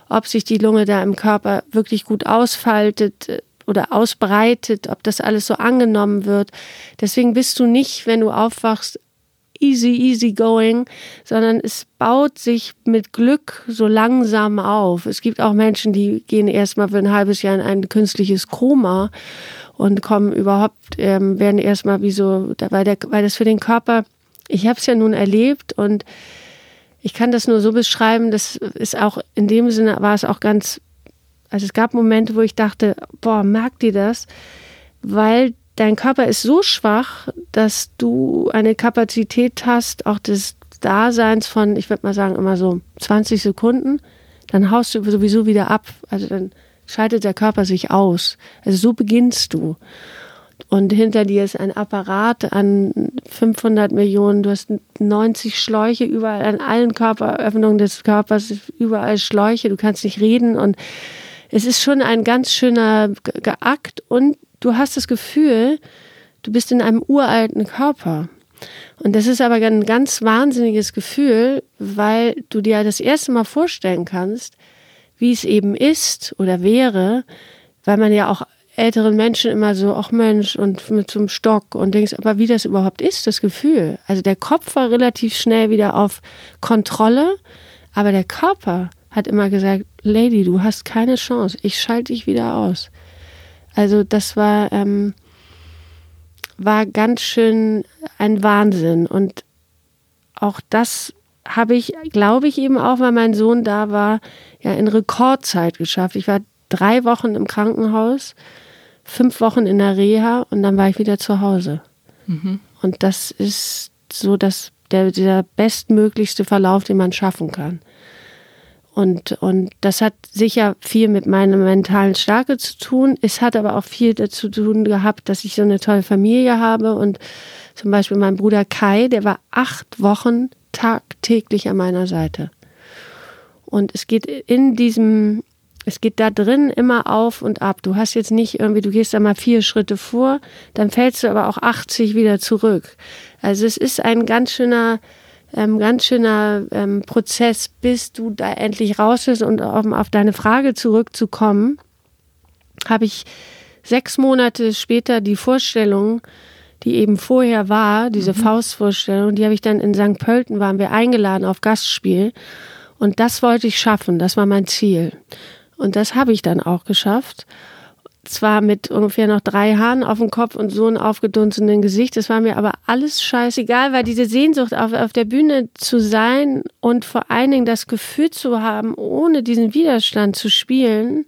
[0.09, 5.47] ob sich die Lunge da im Körper wirklich gut ausfaltet, oder ausbreitet, ob das alles
[5.47, 6.51] so angenommen wird.
[7.01, 8.99] Deswegen bist du nicht, wenn du aufwachst,
[9.61, 10.87] easy, easy going,
[11.25, 15.07] sondern es baut sich mit Glück so langsam auf.
[15.07, 19.11] Es gibt auch Menschen, die gehen erstmal für ein halbes Jahr in ein künstliches Koma
[19.77, 24.05] und kommen überhaupt, ähm, werden erstmal wie so, weil, der, weil das für den Körper,
[24.49, 26.05] ich habe es ja nun erlebt und
[27.03, 30.41] ich kann das nur so beschreiben, das ist auch in dem Sinne war es auch
[30.41, 30.81] ganz
[31.51, 34.27] also es gab Momente, wo ich dachte, boah, merkt ihr das?
[35.03, 41.77] Weil dein Körper ist so schwach, dass du eine Kapazität hast, auch des Daseins von,
[41.77, 44.01] ich würde mal sagen, immer so 20 Sekunden.
[44.49, 45.87] Dann haust du sowieso wieder ab.
[46.09, 46.53] Also dann
[46.87, 48.39] schaltet der Körper sich aus.
[48.65, 49.77] Also so beginnst du.
[50.69, 54.43] Und hinter dir ist ein Apparat an 500 Millionen.
[54.43, 59.69] Du hast 90 Schläuche überall an allen Körperöffnungen des Körpers, überall Schläuche.
[59.69, 60.77] Du kannst nicht reden und
[61.51, 63.13] es ist schon ein ganz schöner
[63.61, 65.79] Akt und du hast das Gefühl,
[66.43, 68.29] du bist in einem uralten Körper.
[69.03, 74.05] Und das ist aber ein ganz wahnsinniges Gefühl, weil du dir das erste Mal vorstellen
[74.05, 74.55] kannst,
[75.17, 77.25] wie es eben ist oder wäre,
[77.85, 78.43] weil man ja auch
[78.77, 82.65] älteren Menschen immer so, ach Mensch, und mit so Stock und denkst, aber wie das
[82.65, 83.99] überhaupt ist, das Gefühl.
[84.07, 86.23] Also der Kopf war relativ schnell wieder auf
[86.61, 87.37] Kontrolle,
[87.95, 92.55] aber der Körper hat immer gesagt, Lady, du hast keine Chance, ich schalte dich wieder
[92.55, 92.91] aus.
[93.75, 95.15] Also das war, ähm,
[96.59, 97.85] war ganz schön
[98.19, 99.07] ein Wahnsinn.
[99.07, 99.45] Und
[100.35, 101.13] auch das
[101.47, 104.21] habe ich, glaube ich, eben auch, weil mein Sohn da war,
[104.61, 106.17] ja in Rekordzeit geschafft.
[106.17, 108.35] Ich war drei Wochen im Krankenhaus,
[109.05, 111.83] fünf Wochen in der Reha und dann war ich wieder zu Hause.
[112.27, 112.61] Mhm.
[112.83, 117.81] Und das ist so das, der, der bestmöglichste Verlauf, den man schaffen kann.
[118.93, 123.17] Und, und das hat sicher viel mit meiner mentalen Stärke zu tun.
[123.23, 126.59] Es hat aber auch viel dazu zu tun gehabt, dass ich so eine tolle Familie
[126.59, 126.95] habe.
[126.95, 127.19] Und
[127.75, 132.51] zum Beispiel mein Bruder Kai, der war acht Wochen tagtäglich an meiner Seite.
[133.65, 135.45] Und es geht in diesem,
[135.85, 137.83] es geht da drin immer auf und ab.
[137.83, 140.41] Du hast jetzt nicht irgendwie, du gehst da mal vier Schritte vor,
[140.75, 142.97] dann fällst du aber auch 80 wieder zurück.
[143.41, 144.99] Also es ist ein ganz schöner,
[145.55, 150.33] ähm, ganz schöner ähm, Prozess, bis du da endlich raus bist und um auf deine
[150.33, 151.79] Frage zurückzukommen,
[152.89, 153.25] habe ich
[153.83, 156.23] sechs Monate später die Vorstellung,
[156.83, 158.37] die eben vorher war, diese mhm.
[158.37, 160.19] Faustvorstellung, die habe ich dann in St.
[160.19, 162.33] Pölten, waren wir eingeladen auf Gastspiel.
[162.99, 165.13] Und das wollte ich schaffen, das war mein Ziel.
[165.77, 167.47] Und das habe ich dann auch geschafft
[168.31, 172.17] zwar mit ungefähr noch drei Haaren auf dem Kopf und so einem aufgedunsenen Gesicht.
[172.17, 176.63] Das war mir aber alles scheißegal, weil diese Sehnsucht auf, auf der Bühne zu sein
[176.81, 181.25] und vor allen Dingen das Gefühl zu haben, ohne diesen Widerstand zu spielen,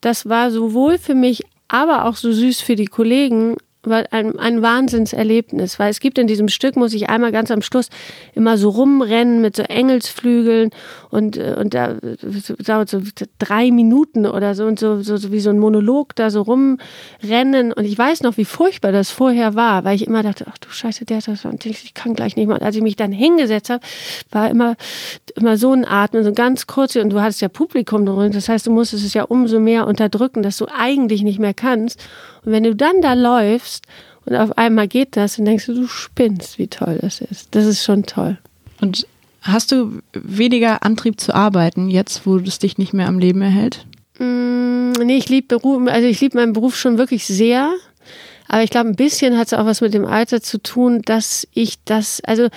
[0.00, 3.56] das war sowohl für mich, aber auch so süß für die Kollegen,
[3.90, 7.88] ein, ein Wahnsinnserlebnis, weil es gibt in diesem Stück, muss ich einmal ganz am Schluss
[8.34, 10.70] immer so rumrennen mit so Engelsflügeln
[11.10, 11.96] und, äh, und da
[12.64, 13.00] dauert so
[13.38, 17.72] drei Minuten oder so und so, so, so wie so ein Monolog da so rumrennen.
[17.72, 20.68] Und ich weiß noch, wie furchtbar das vorher war, weil ich immer dachte, ach du
[20.70, 22.62] Scheiße, der das und ich kann gleich nicht mehr.
[22.62, 23.84] Als ich mich dann hingesetzt habe,
[24.30, 24.76] war immer,
[25.34, 28.66] immer so ein Atmen, so ganz kurz und du hattest ja Publikum drin, das heißt,
[28.66, 31.98] du musstest es ja umso mehr unterdrücken, dass du eigentlich nicht mehr kannst
[32.44, 33.84] und wenn du dann da läufst
[34.24, 37.54] und auf einmal geht das und denkst du, du spinnst, wie toll das ist.
[37.54, 38.38] Das ist schon toll.
[38.80, 39.06] Und
[39.42, 43.86] hast du weniger Antrieb zu arbeiten, jetzt wo es dich nicht mehr am Leben erhält?
[44.18, 47.72] Mm, nee, ich liebe Beruf, also ich liebe meinen Beruf schon wirklich sehr.
[48.48, 51.48] Aber ich glaube, ein bisschen hat es auch was mit dem Alter zu tun, dass
[51.52, 52.48] ich das, also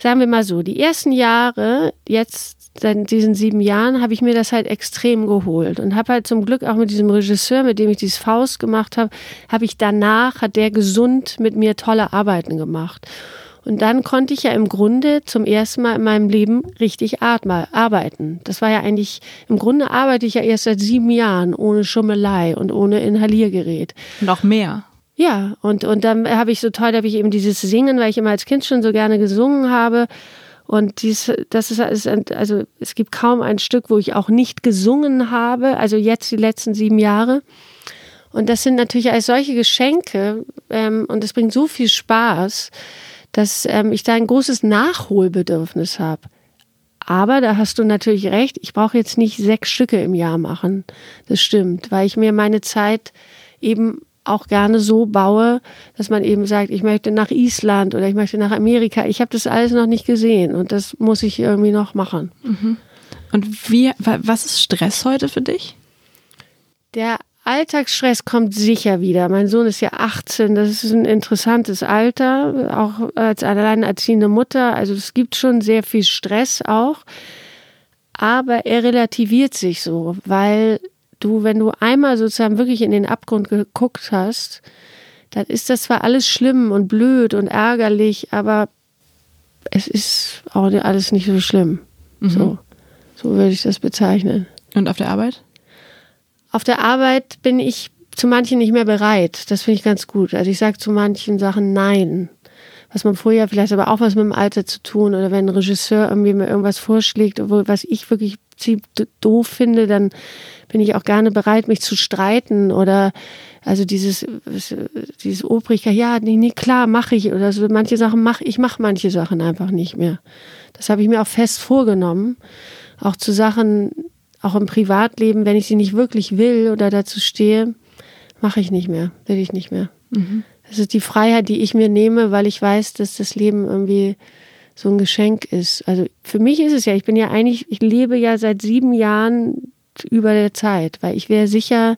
[0.00, 4.34] sagen wir mal so, die ersten Jahre jetzt seit diesen sieben Jahren habe ich mir
[4.34, 7.90] das halt extrem geholt und habe halt zum Glück auch mit diesem Regisseur, mit dem
[7.90, 9.10] ich dieses Faust gemacht habe,
[9.48, 13.06] habe ich danach, hat der gesund mit mir tolle Arbeiten gemacht.
[13.64, 18.40] Und dann konnte ich ja im Grunde zum ersten Mal in meinem Leben richtig arbeiten.
[18.44, 22.56] Das war ja eigentlich, im Grunde arbeite ich ja erst seit sieben Jahren ohne Schummelei
[22.56, 23.94] und ohne Inhaliergerät.
[24.22, 24.84] Noch mehr.
[25.14, 28.08] Ja, und, und dann habe ich so toll, da habe ich eben dieses Singen, weil
[28.08, 30.06] ich immer als Kind schon so gerne gesungen habe
[30.70, 35.32] und dies, das ist, also es gibt kaum ein Stück, wo ich auch nicht gesungen
[35.32, 37.42] habe, also jetzt die letzten sieben Jahre.
[38.30, 42.70] Und das sind natürlich als solche Geschenke ähm, und es bringt so viel Spaß,
[43.32, 46.22] dass ähm, ich da ein großes Nachholbedürfnis habe.
[47.04, 50.84] Aber da hast du natürlich recht, ich brauche jetzt nicht sechs Stücke im Jahr machen.
[51.26, 53.12] Das stimmt, weil ich mir meine Zeit
[53.60, 55.60] eben auch gerne so baue,
[55.96, 59.06] dass man eben sagt, ich möchte nach Island oder ich möchte nach Amerika.
[59.06, 62.32] Ich habe das alles noch nicht gesehen und das muss ich irgendwie noch machen.
[62.42, 62.76] Mhm.
[63.32, 65.76] Und wie, was ist Stress heute für dich?
[66.94, 69.28] Der Alltagsstress kommt sicher wieder.
[69.28, 74.74] Mein Sohn ist ja 18, das ist ein interessantes Alter, auch als alleinerziehende Mutter.
[74.74, 76.98] Also es gibt schon sehr viel Stress auch.
[78.12, 80.80] Aber er relativiert sich so, weil
[81.20, 84.62] du, wenn du einmal sozusagen wirklich in den Abgrund geguckt hast,
[85.30, 88.68] dann ist das zwar alles schlimm und blöd und ärgerlich, aber
[89.70, 91.80] es ist auch alles nicht so schlimm.
[92.20, 92.30] Mhm.
[92.30, 92.58] So,
[93.14, 94.46] so würde ich das bezeichnen.
[94.74, 95.42] Und auf der Arbeit?
[96.50, 99.50] Auf der Arbeit bin ich zu manchen nicht mehr bereit.
[99.50, 100.34] Das finde ich ganz gut.
[100.34, 102.28] Also ich sage zu manchen Sachen Nein.
[102.92, 105.54] Was man vorher vielleicht aber auch was mit dem Alter zu tun oder wenn ein
[105.54, 108.36] Regisseur irgendwie mir irgendwas vorschlägt, obwohl was ich wirklich
[109.20, 110.10] doof finde, dann
[110.70, 113.12] bin ich auch gerne bereit, mich zu streiten oder
[113.62, 114.26] also dieses
[115.22, 118.80] dieses Obrigkeit, ja, nee, nee, klar, mache ich oder so manche Sachen mache ich mache
[118.80, 120.20] manche Sachen einfach nicht mehr.
[120.72, 122.36] Das habe ich mir auch fest vorgenommen,
[122.98, 123.90] auch zu Sachen
[124.42, 127.74] auch im Privatleben, wenn ich sie nicht wirklich will oder dazu stehe,
[128.40, 129.90] mache ich nicht mehr, will ich nicht mehr.
[130.10, 130.44] Mhm.
[130.68, 134.16] Das ist die Freiheit, die ich mir nehme, weil ich weiß, dass das Leben irgendwie
[134.74, 135.86] so ein Geschenk ist.
[135.86, 138.92] Also für mich ist es ja, ich bin ja eigentlich, ich lebe ja seit sieben
[138.92, 139.72] Jahren
[140.04, 141.96] über der Zeit, weil ich wäre sicher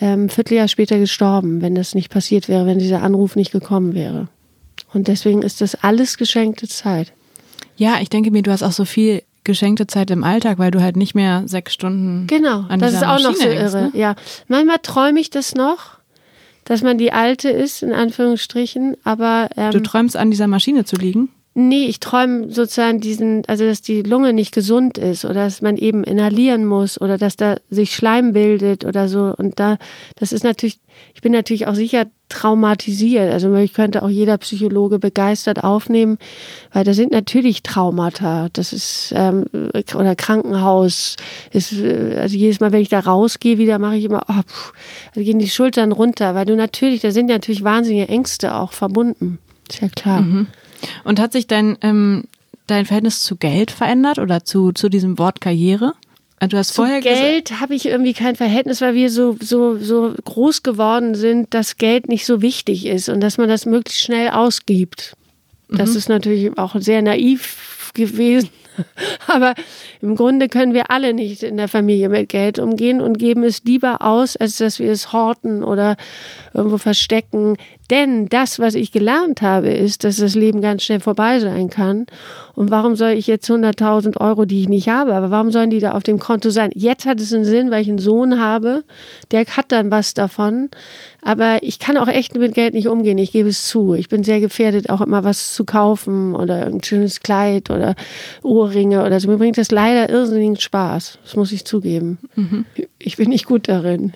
[0.00, 3.94] ähm, ein Vierteljahr später gestorben, wenn das nicht passiert wäre, wenn dieser Anruf nicht gekommen
[3.94, 4.28] wäre.
[4.92, 7.12] Und deswegen ist das alles geschenkte Zeit.
[7.76, 10.82] Ja, ich denke mir, du hast auch so viel geschenkte Zeit im Alltag, weil du
[10.82, 12.26] halt nicht mehr sechs Stunden.
[12.26, 13.82] Genau, an das ist auch Maschine noch so hängst, irre.
[13.84, 13.92] Ne?
[13.94, 14.14] Ja,
[14.46, 15.98] manchmal träume ich das noch,
[16.64, 20.96] dass man die alte ist in Anführungsstrichen, aber ähm, Du träumst an dieser Maschine zu
[20.96, 21.30] liegen?
[21.60, 25.76] Nee, ich träume sozusagen diesen, also dass die Lunge nicht gesund ist oder dass man
[25.76, 29.34] eben inhalieren muss oder dass da sich Schleim bildet oder so.
[29.36, 29.76] Und da,
[30.14, 30.78] das ist natürlich,
[31.16, 33.32] ich bin natürlich auch sicher traumatisiert.
[33.32, 36.18] Also ich könnte auch jeder Psychologe begeistert aufnehmen,
[36.72, 38.50] weil da sind natürlich Traumata.
[38.52, 39.46] Das ist ähm,
[39.96, 41.16] oder Krankenhaus
[41.50, 44.72] ist also jedes Mal, wenn ich da rausgehe, wieder mache ich immer, oh, pff,
[45.08, 49.40] also gehen die Schultern runter, weil du natürlich, da sind natürlich wahnsinnige Ängste auch verbunden.
[49.68, 50.20] Ist ja klar.
[50.20, 50.46] Mhm.
[51.04, 52.24] Und hat sich dein, ähm,
[52.66, 55.94] dein Verhältnis zu Geld verändert oder zu, zu diesem Wort Karriere?
[56.40, 59.76] Also du hast zu vorher Geld habe ich irgendwie kein Verhältnis, weil wir so, so,
[59.76, 64.02] so groß geworden sind, dass Geld nicht so wichtig ist und dass man das möglichst
[64.02, 65.16] schnell ausgibt.
[65.68, 65.96] Das mhm.
[65.96, 68.50] ist natürlich auch sehr naiv gewesen.
[69.26, 69.54] Aber
[70.00, 73.64] im Grunde können wir alle nicht in der Familie mit Geld umgehen und geben es
[73.64, 75.96] lieber aus, als dass wir es horten oder
[76.54, 77.56] irgendwo verstecken.
[77.90, 82.06] Denn das, was ich gelernt habe, ist, dass das Leben ganz schnell vorbei sein kann.
[82.54, 85.80] Und warum soll ich jetzt 100.000 Euro, die ich nicht habe, aber warum sollen die
[85.80, 86.70] da auf dem Konto sein?
[86.74, 88.84] Jetzt hat es einen Sinn, weil ich einen Sohn habe,
[89.30, 90.68] der hat dann was davon.
[91.22, 93.94] Aber ich kann auch echt mit Geld nicht umgehen, ich gebe es zu.
[93.94, 97.94] Ich bin sehr gefährdet, auch immer was zu kaufen oder ein schönes Kleid oder
[98.42, 99.28] Ohrringe oder so.
[99.28, 102.18] Mir bringt das leider irrsinnigen Spaß, das muss ich zugeben.
[102.34, 102.66] Mhm.
[102.98, 104.12] Ich bin nicht gut darin.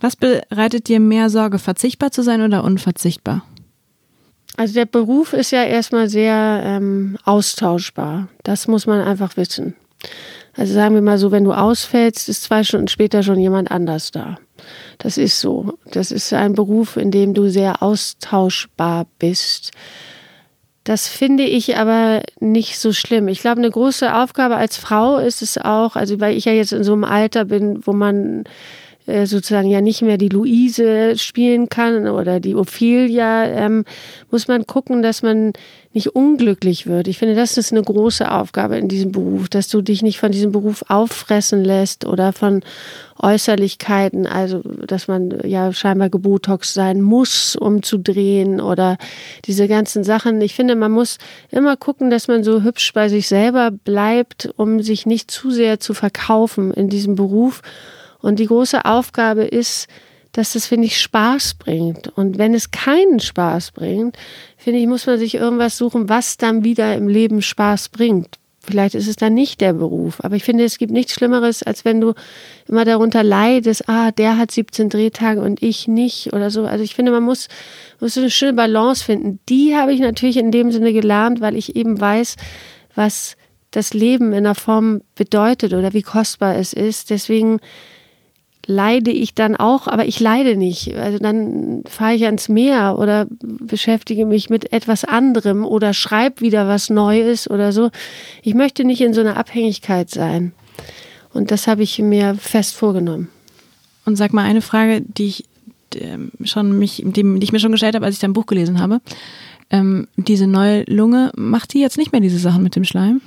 [0.00, 3.44] Was bereitet dir mehr Sorge, verzichtbar zu sein oder unverzichtbar?
[4.56, 8.28] Also der Beruf ist ja erstmal sehr ähm, austauschbar.
[8.42, 9.74] Das muss man einfach wissen.
[10.56, 14.10] Also sagen wir mal so, wenn du ausfällst, ist zwei Stunden später schon jemand anders
[14.10, 14.38] da.
[14.98, 15.74] Das ist so.
[15.90, 19.72] Das ist ein Beruf, in dem du sehr austauschbar bist.
[20.84, 23.28] Das finde ich aber nicht so schlimm.
[23.28, 26.72] Ich glaube, eine große Aufgabe als Frau ist es auch, also weil ich ja jetzt
[26.72, 28.44] in so einem Alter bin, wo man
[29.06, 33.84] äh, sozusagen ja nicht mehr die Luise spielen kann oder die Ophelia, ähm,
[34.30, 35.52] muss man gucken, dass man
[35.92, 37.08] nicht unglücklich wird.
[37.08, 40.30] Ich finde, das ist eine große Aufgabe in diesem Beruf, dass du dich nicht von
[40.30, 42.62] diesem Beruf auffressen lässt oder von
[43.18, 48.98] Äußerlichkeiten, also dass man ja scheinbar gebotox sein muss, um zu drehen oder
[49.46, 50.40] diese ganzen Sachen.
[50.42, 51.16] Ich finde, man muss
[51.50, 55.80] immer gucken, dass man so hübsch bei sich selber bleibt, um sich nicht zu sehr
[55.80, 57.62] zu verkaufen in diesem Beruf
[58.26, 59.86] und die große Aufgabe ist,
[60.32, 62.08] dass das, finde ich, Spaß bringt.
[62.08, 64.16] Und wenn es keinen Spaß bringt,
[64.56, 68.38] finde ich, muss man sich irgendwas suchen, was dann wieder im Leben Spaß bringt.
[68.58, 70.24] Vielleicht ist es dann nicht der Beruf.
[70.24, 72.14] Aber ich finde, es gibt nichts Schlimmeres, als wenn du
[72.66, 76.66] immer darunter leidest, ah, der hat 17 Drehtage und ich nicht oder so.
[76.66, 77.46] Also ich finde, man muss,
[78.00, 79.38] muss eine schöne Balance finden.
[79.48, 82.34] Die habe ich natürlich in dem Sinne gelernt, weil ich eben weiß,
[82.96, 83.36] was
[83.70, 87.10] das Leben in der Form bedeutet oder wie kostbar es ist.
[87.10, 87.60] Deswegen
[88.66, 90.94] leide ich dann auch, aber ich leide nicht.
[90.94, 96.68] Also dann fahre ich ans Meer oder beschäftige mich mit etwas anderem oder schreibe wieder
[96.68, 97.90] was Neues oder so.
[98.42, 100.52] Ich möchte nicht in so einer Abhängigkeit sein.
[101.32, 103.28] Und das habe ich mir fest vorgenommen.
[104.04, 105.44] Und sag mal eine Frage, die ich
[105.94, 108.80] ähm, schon mich, die, die ich mir schon gestellt habe, als ich dein Buch gelesen
[108.80, 109.00] habe.
[109.70, 113.20] Ähm, diese neue Lunge, macht die jetzt nicht mehr diese Sachen mit dem Schleim?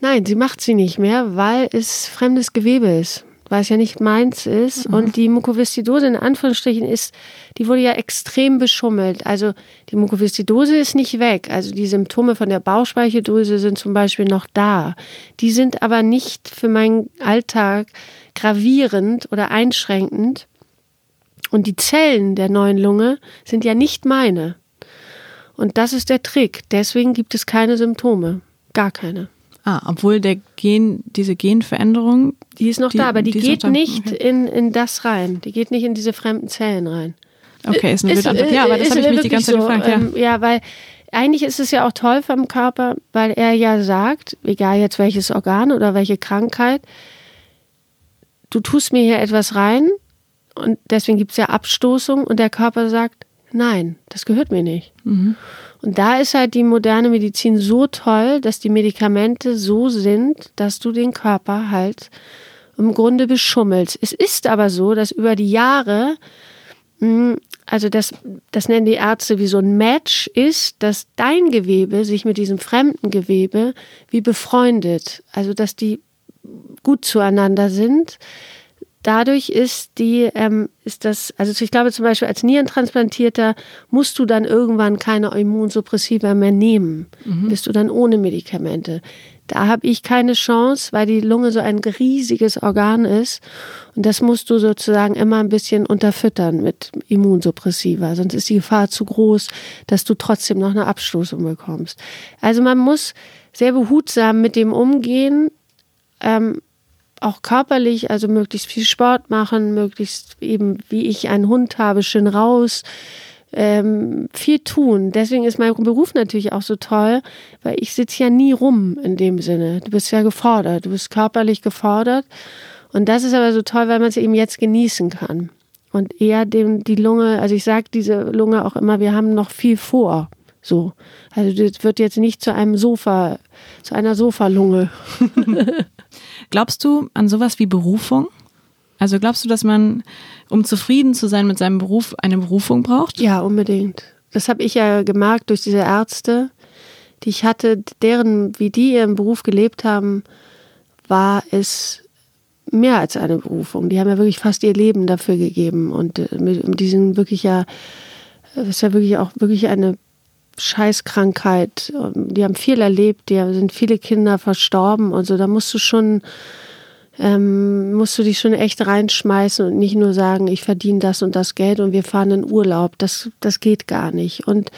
[0.00, 4.00] Nein, sie macht sie nicht mehr, weil es fremdes Gewebe ist weil es ja nicht
[4.00, 4.88] meins ist.
[4.88, 4.94] Mhm.
[4.94, 7.12] Und die Mukoviszidose in Anführungsstrichen ist,
[7.58, 9.26] die wurde ja extrem beschummelt.
[9.26, 9.52] Also
[9.90, 11.48] die Mukoviszidose ist nicht weg.
[11.50, 14.94] Also die Symptome von der Bauchspeicheldrüse sind zum Beispiel noch da.
[15.40, 17.88] Die sind aber nicht für meinen Alltag
[18.34, 20.46] gravierend oder einschränkend.
[21.50, 24.54] Und die Zellen der neuen Lunge sind ja nicht meine.
[25.56, 26.62] Und das ist der Trick.
[26.70, 28.40] Deswegen gibt es keine Symptome.
[28.72, 29.28] Gar keine.
[29.64, 32.34] Ah, obwohl der Gen, diese Genveränderung.
[32.58, 34.16] Die ist noch die, da, aber die, die geht nicht okay.
[34.16, 35.40] in, in das rein.
[35.42, 37.14] Die geht nicht in diese fremden Zellen rein.
[37.66, 38.52] Okay, ist eine ist, Antwort.
[38.52, 39.86] Ja, aber das habe ich mich die ganze Zeit so, gefragt.
[39.86, 39.94] Ja.
[39.94, 40.60] Ähm, ja, weil
[41.12, 45.30] eigentlich ist es ja auch toll vom Körper, weil er ja sagt, egal jetzt welches
[45.30, 46.82] Organ oder welche Krankheit,
[48.48, 49.90] du tust mir hier etwas rein
[50.54, 54.92] und deswegen gibt es ja Abstoßung und der Körper sagt, nein, das gehört mir nicht.
[55.04, 55.36] Mhm.
[55.82, 60.78] Und da ist halt die moderne Medizin so toll, dass die Medikamente so sind, dass
[60.78, 62.10] du den Körper halt
[62.76, 63.98] im Grunde beschummelst.
[64.00, 66.16] Es ist aber so, dass über die Jahre,
[66.98, 68.12] hm, also das,
[68.50, 72.58] das nennen die Ärzte wie so ein Match ist, dass dein Gewebe sich mit diesem
[72.58, 73.74] fremden Gewebe
[74.08, 75.22] wie befreundet.
[75.32, 76.00] Also dass die
[76.82, 78.18] gut zueinander sind
[79.02, 83.54] dadurch ist die, ähm, ist das, also ich glaube zum Beispiel als Nierentransplantierter
[83.90, 87.06] musst du dann irgendwann keine Immunsuppressiva mehr nehmen.
[87.24, 87.48] Mhm.
[87.48, 89.00] Bist du dann ohne Medikamente.
[89.46, 93.42] Da habe ich keine Chance, weil die Lunge so ein riesiges Organ ist.
[93.96, 98.14] Und das musst du sozusagen immer ein bisschen unterfüttern mit Immunsuppressiva.
[98.14, 99.48] Sonst ist die Gefahr zu groß,
[99.88, 101.98] dass du trotzdem noch eine Abstoßung bekommst.
[102.40, 103.12] Also man muss
[103.52, 105.50] sehr behutsam mit dem umgehen.
[106.20, 106.60] Ähm,
[107.20, 112.26] auch körperlich, also möglichst viel Sport machen, möglichst eben, wie ich einen Hund habe, schön
[112.26, 112.82] raus,
[113.52, 115.12] ähm, viel tun.
[115.12, 117.22] Deswegen ist mein Beruf natürlich auch so toll,
[117.62, 119.80] weil ich sitze ja nie rum in dem Sinne.
[119.80, 122.24] Du bist ja gefordert, du bist körperlich gefordert.
[122.92, 125.50] Und das ist aber so toll, weil man es eben jetzt genießen kann.
[125.92, 129.50] Und eher dem, die Lunge, also ich sage diese Lunge auch immer, wir haben noch
[129.50, 130.30] viel vor.
[130.62, 130.92] So.
[131.34, 133.38] Also das wird jetzt nicht zu einem Sofa,
[133.82, 134.90] zu einer Sofalunge.
[136.50, 138.28] Glaubst du an sowas wie Berufung?
[138.98, 140.02] Also glaubst du, dass man,
[140.50, 143.20] um zufrieden zu sein mit seinem Beruf, eine Berufung braucht?
[143.20, 144.02] Ja, unbedingt.
[144.32, 146.50] Das habe ich ja gemerkt durch diese Ärzte,
[147.22, 150.22] die ich hatte, deren, wie die ihren Beruf gelebt haben,
[151.08, 152.02] war es
[152.70, 153.88] mehr als eine Berufung.
[153.88, 155.92] Die haben ja wirklich fast ihr Leben dafür gegeben.
[155.92, 157.64] Und äh, die sind wirklich ja,
[158.54, 159.96] das ist ja wirklich auch wirklich eine
[160.62, 161.92] Scheißkrankheit.
[162.14, 165.36] Die haben viel erlebt, die sind viele Kinder verstorben und so.
[165.36, 166.22] Da musst du schon
[167.18, 171.36] ähm, musst du dich schon echt reinschmeißen und nicht nur sagen, ich verdiene das und
[171.36, 172.96] das Geld und wir fahren in Urlaub.
[172.96, 174.46] Das, das geht gar nicht.
[174.48, 174.70] Und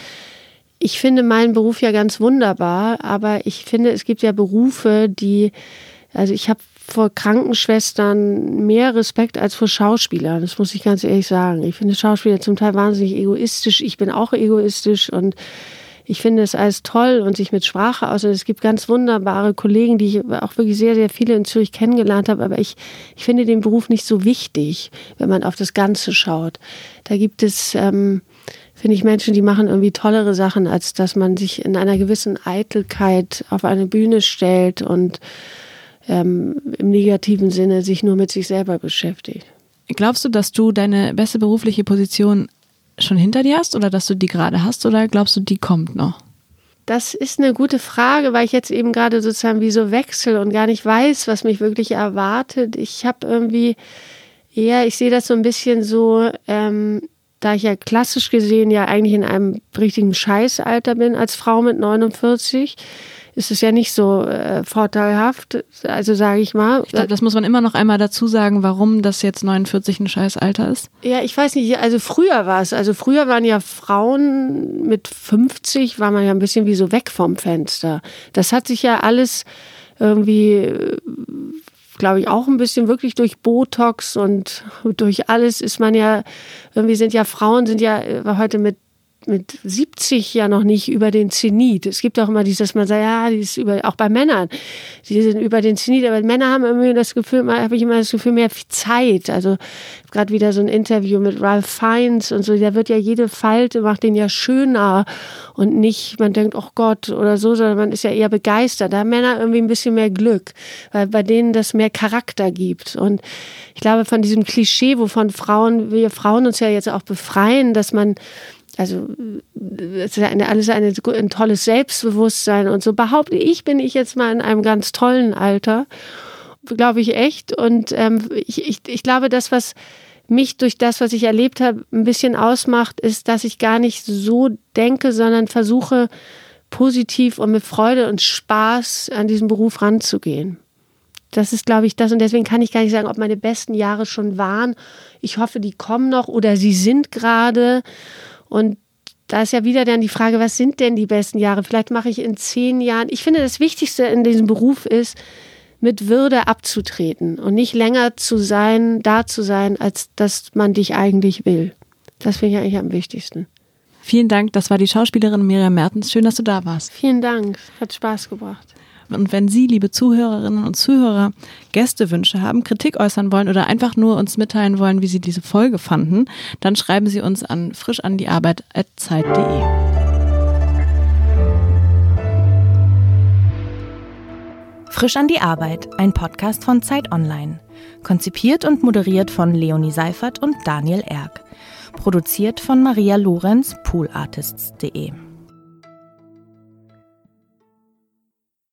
[0.80, 5.52] ich finde meinen Beruf ja ganz wunderbar, aber ich finde, es gibt ja Berufe, die,
[6.12, 10.40] also ich habe vor Krankenschwestern mehr Respekt als vor Schauspielern.
[10.40, 11.62] Das muss ich ganz ehrlich sagen.
[11.62, 13.80] Ich finde Schauspieler zum Teil wahnsinnig egoistisch.
[13.80, 15.36] Ich bin auch egoistisch und
[16.04, 18.24] ich finde es alles toll und sich mit Sprache aus.
[18.24, 22.28] Es gibt ganz wunderbare Kollegen, die ich auch wirklich sehr, sehr viele in Zürich kennengelernt
[22.28, 22.44] habe.
[22.44, 22.74] Aber ich,
[23.16, 26.58] ich finde den Beruf nicht so wichtig, wenn man auf das Ganze schaut.
[27.04, 28.22] Da gibt es, ähm,
[28.74, 32.38] finde ich, Menschen, die machen irgendwie tollere Sachen, als dass man sich in einer gewissen
[32.44, 35.20] Eitelkeit auf eine Bühne stellt und
[36.08, 39.46] ähm, im negativen Sinne sich nur mit sich selber beschäftigt.
[39.88, 42.48] Glaubst du, dass du deine beste berufliche Position
[42.98, 45.96] schon hinter dir hast oder dass du die gerade hast oder glaubst du, die kommt
[45.96, 46.18] noch?
[46.86, 50.50] Das ist eine gute Frage, weil ich jetzt eben gerade sozusagen wie so wechsel und
[50.50, 52.76] gar nicht weiß, was mich wirklich erwartet.
[52.76, 53.76] Ich habe irgendwie
[54.54, 57.02] eher, ich sehe das so ein bisschen so, ähm,
[57.38, 61.78] da ich ja klassisch gesehen ja eigentlich in einem richtigen Scheißalter bin als Frau mit
[61.78, 62.76] 49,
[63.34, 66.82] ist es ja nicht so äh, vorteilhaft, also sage ich mal.
[66.84, 70.08] Ich glaube, das muss man immer noch einmal dazu sagen, warum das jetzt 49 ein
[70.08, 70.90] scheiß Alter ist.
[71.02, 75.98] Ja, ich weiß nicht, also früher war es, also früher waren ja Frauen mit 50,
[75.98, 78.02] war man ja ein bisschen wie so weg vom Fenster.
[78.34, 79.44] Das hat sich ja alles
[79.98, 80.72] irgendwie
[81.98, 84.64] glaube ich, auch ein bisschen wirklich durch Botox und
[84.96, 86.24] durch alles ist man ja,
[86.74, 88.02] irgendwie sind ja Frauen, sind ja
[88.36, 88.76] heute mit
[89.26, 91.86] mit 70 ja noch nicht über den Zenit.
[91.86, 94.48] Es gibt auch immer dieses, dass man sagt, ja, die ist über, auch bei Männern,
[95.08, 98.10] die sind über den Zenit, aber Männer haben irgendwie das Gefühl, habe ich immer das
[98.10, 99.30] Gefühl, mehr Zeit.
[99.30, 99.56] Also
[100.10, 103.82] gerade wieder so ein Interview mit Ralph Fiennes und so, da wird ja jede Falte,
[103.82, 105.04] macht den ja schöner
[105.54, 108.92] und nicht, man denkt, oh Gott oder so, sondern man ist ja eher begeistert.
[108.92, 110.52] Da haben Männer irgendwie ein bisschen mehr Glück,
[110.92, 112.96] weil bei denen das mehr Charakter gibt.
[112.96, 113.20] Und
[113.74, 117.92] ich glaube, von diesem Klischee, wovon Frauen, wir Frauen uns ja jetzt auch befreien, dass
[117.92, 118.14] man
[118.76, 119.08] also
[119.78, 124.16] es ist eine, alles eine, ein tolles Selbstbewusstsein und so behaupte ich, bin ich jetzt
[124.16, 125.86] mal in einem ganz tollen Alter,
[126.64, 127.56] glaube ich echt.
[127.56, 129.74] Und ähm, ich, ich, ich glaube, das, was
[130.28, 134.04] mich durch das, was ich erlebt habe, ein bisschen ausmacht, ist, dass ich gar nicht
[134.04, 136.08] so denke, sondern versuche,
[136.70, 140.58] positiv und mit Freude und Spaß an diesen Beruf ranzugehen.
[141.30, 142.12] Das ist, glaube ich, das.
[142.12, 144.74] Und deswegen kann ich gar nicht sagen, ob meine besten Jahre schon waren.
[145.20, 147.82] Ich hoffe, die kommen noch oder sie sind gerade.
[148.52, 148.76] Und
[149.28, 151.64] da ist ja wieder dann die Frage, was sind denn die besten Jahre?
[151.64, 153.08] Vielleicht mache ich in zehn Jahren.
[153.10, 155.16] Ich finde, das Wichtigste in diesem Beruf ist,
[155.80, 160.94] mit Würde abzutreten und nicht länger zu sein, da zu sein, als dass man dich
[160.94, 161.74] eigentlich will.
[162.18, 163.46] Das finde ich eigentlich am wichtigsten.
[164.02, 166.12] Vielen Dank, das war die Schauspielerin Miriam Mertens.
[166.12, 166.92] Schön, dass du da warst.
[166.92, 168.74] Vielen Dank, hat Spaß gebracht.
[169.14, 171.32] Und wenn Sie, liebe Zuhörerinnen und Zuhörer,
[171.72, 175.78] Gästewünsche haben, Kritik äußern wollen oder einfach nur uns mitteilen wollen, wie Sie diese Folge
[175.78, 176.26] fanden,
[176.60, 179.92] dann schreiben Sie uns an frischandiearbeit.zeit.de.
[184.92, 187.58] Frisch an die Arbeit, ein Podcast von Zeit Online.
[188.02, 191.42] Konzipiert und moderiert von Leonie Seifert und Daniel Erck.
[191.94, 195.12] Produziert von Maria Lorenz, poolartists.de.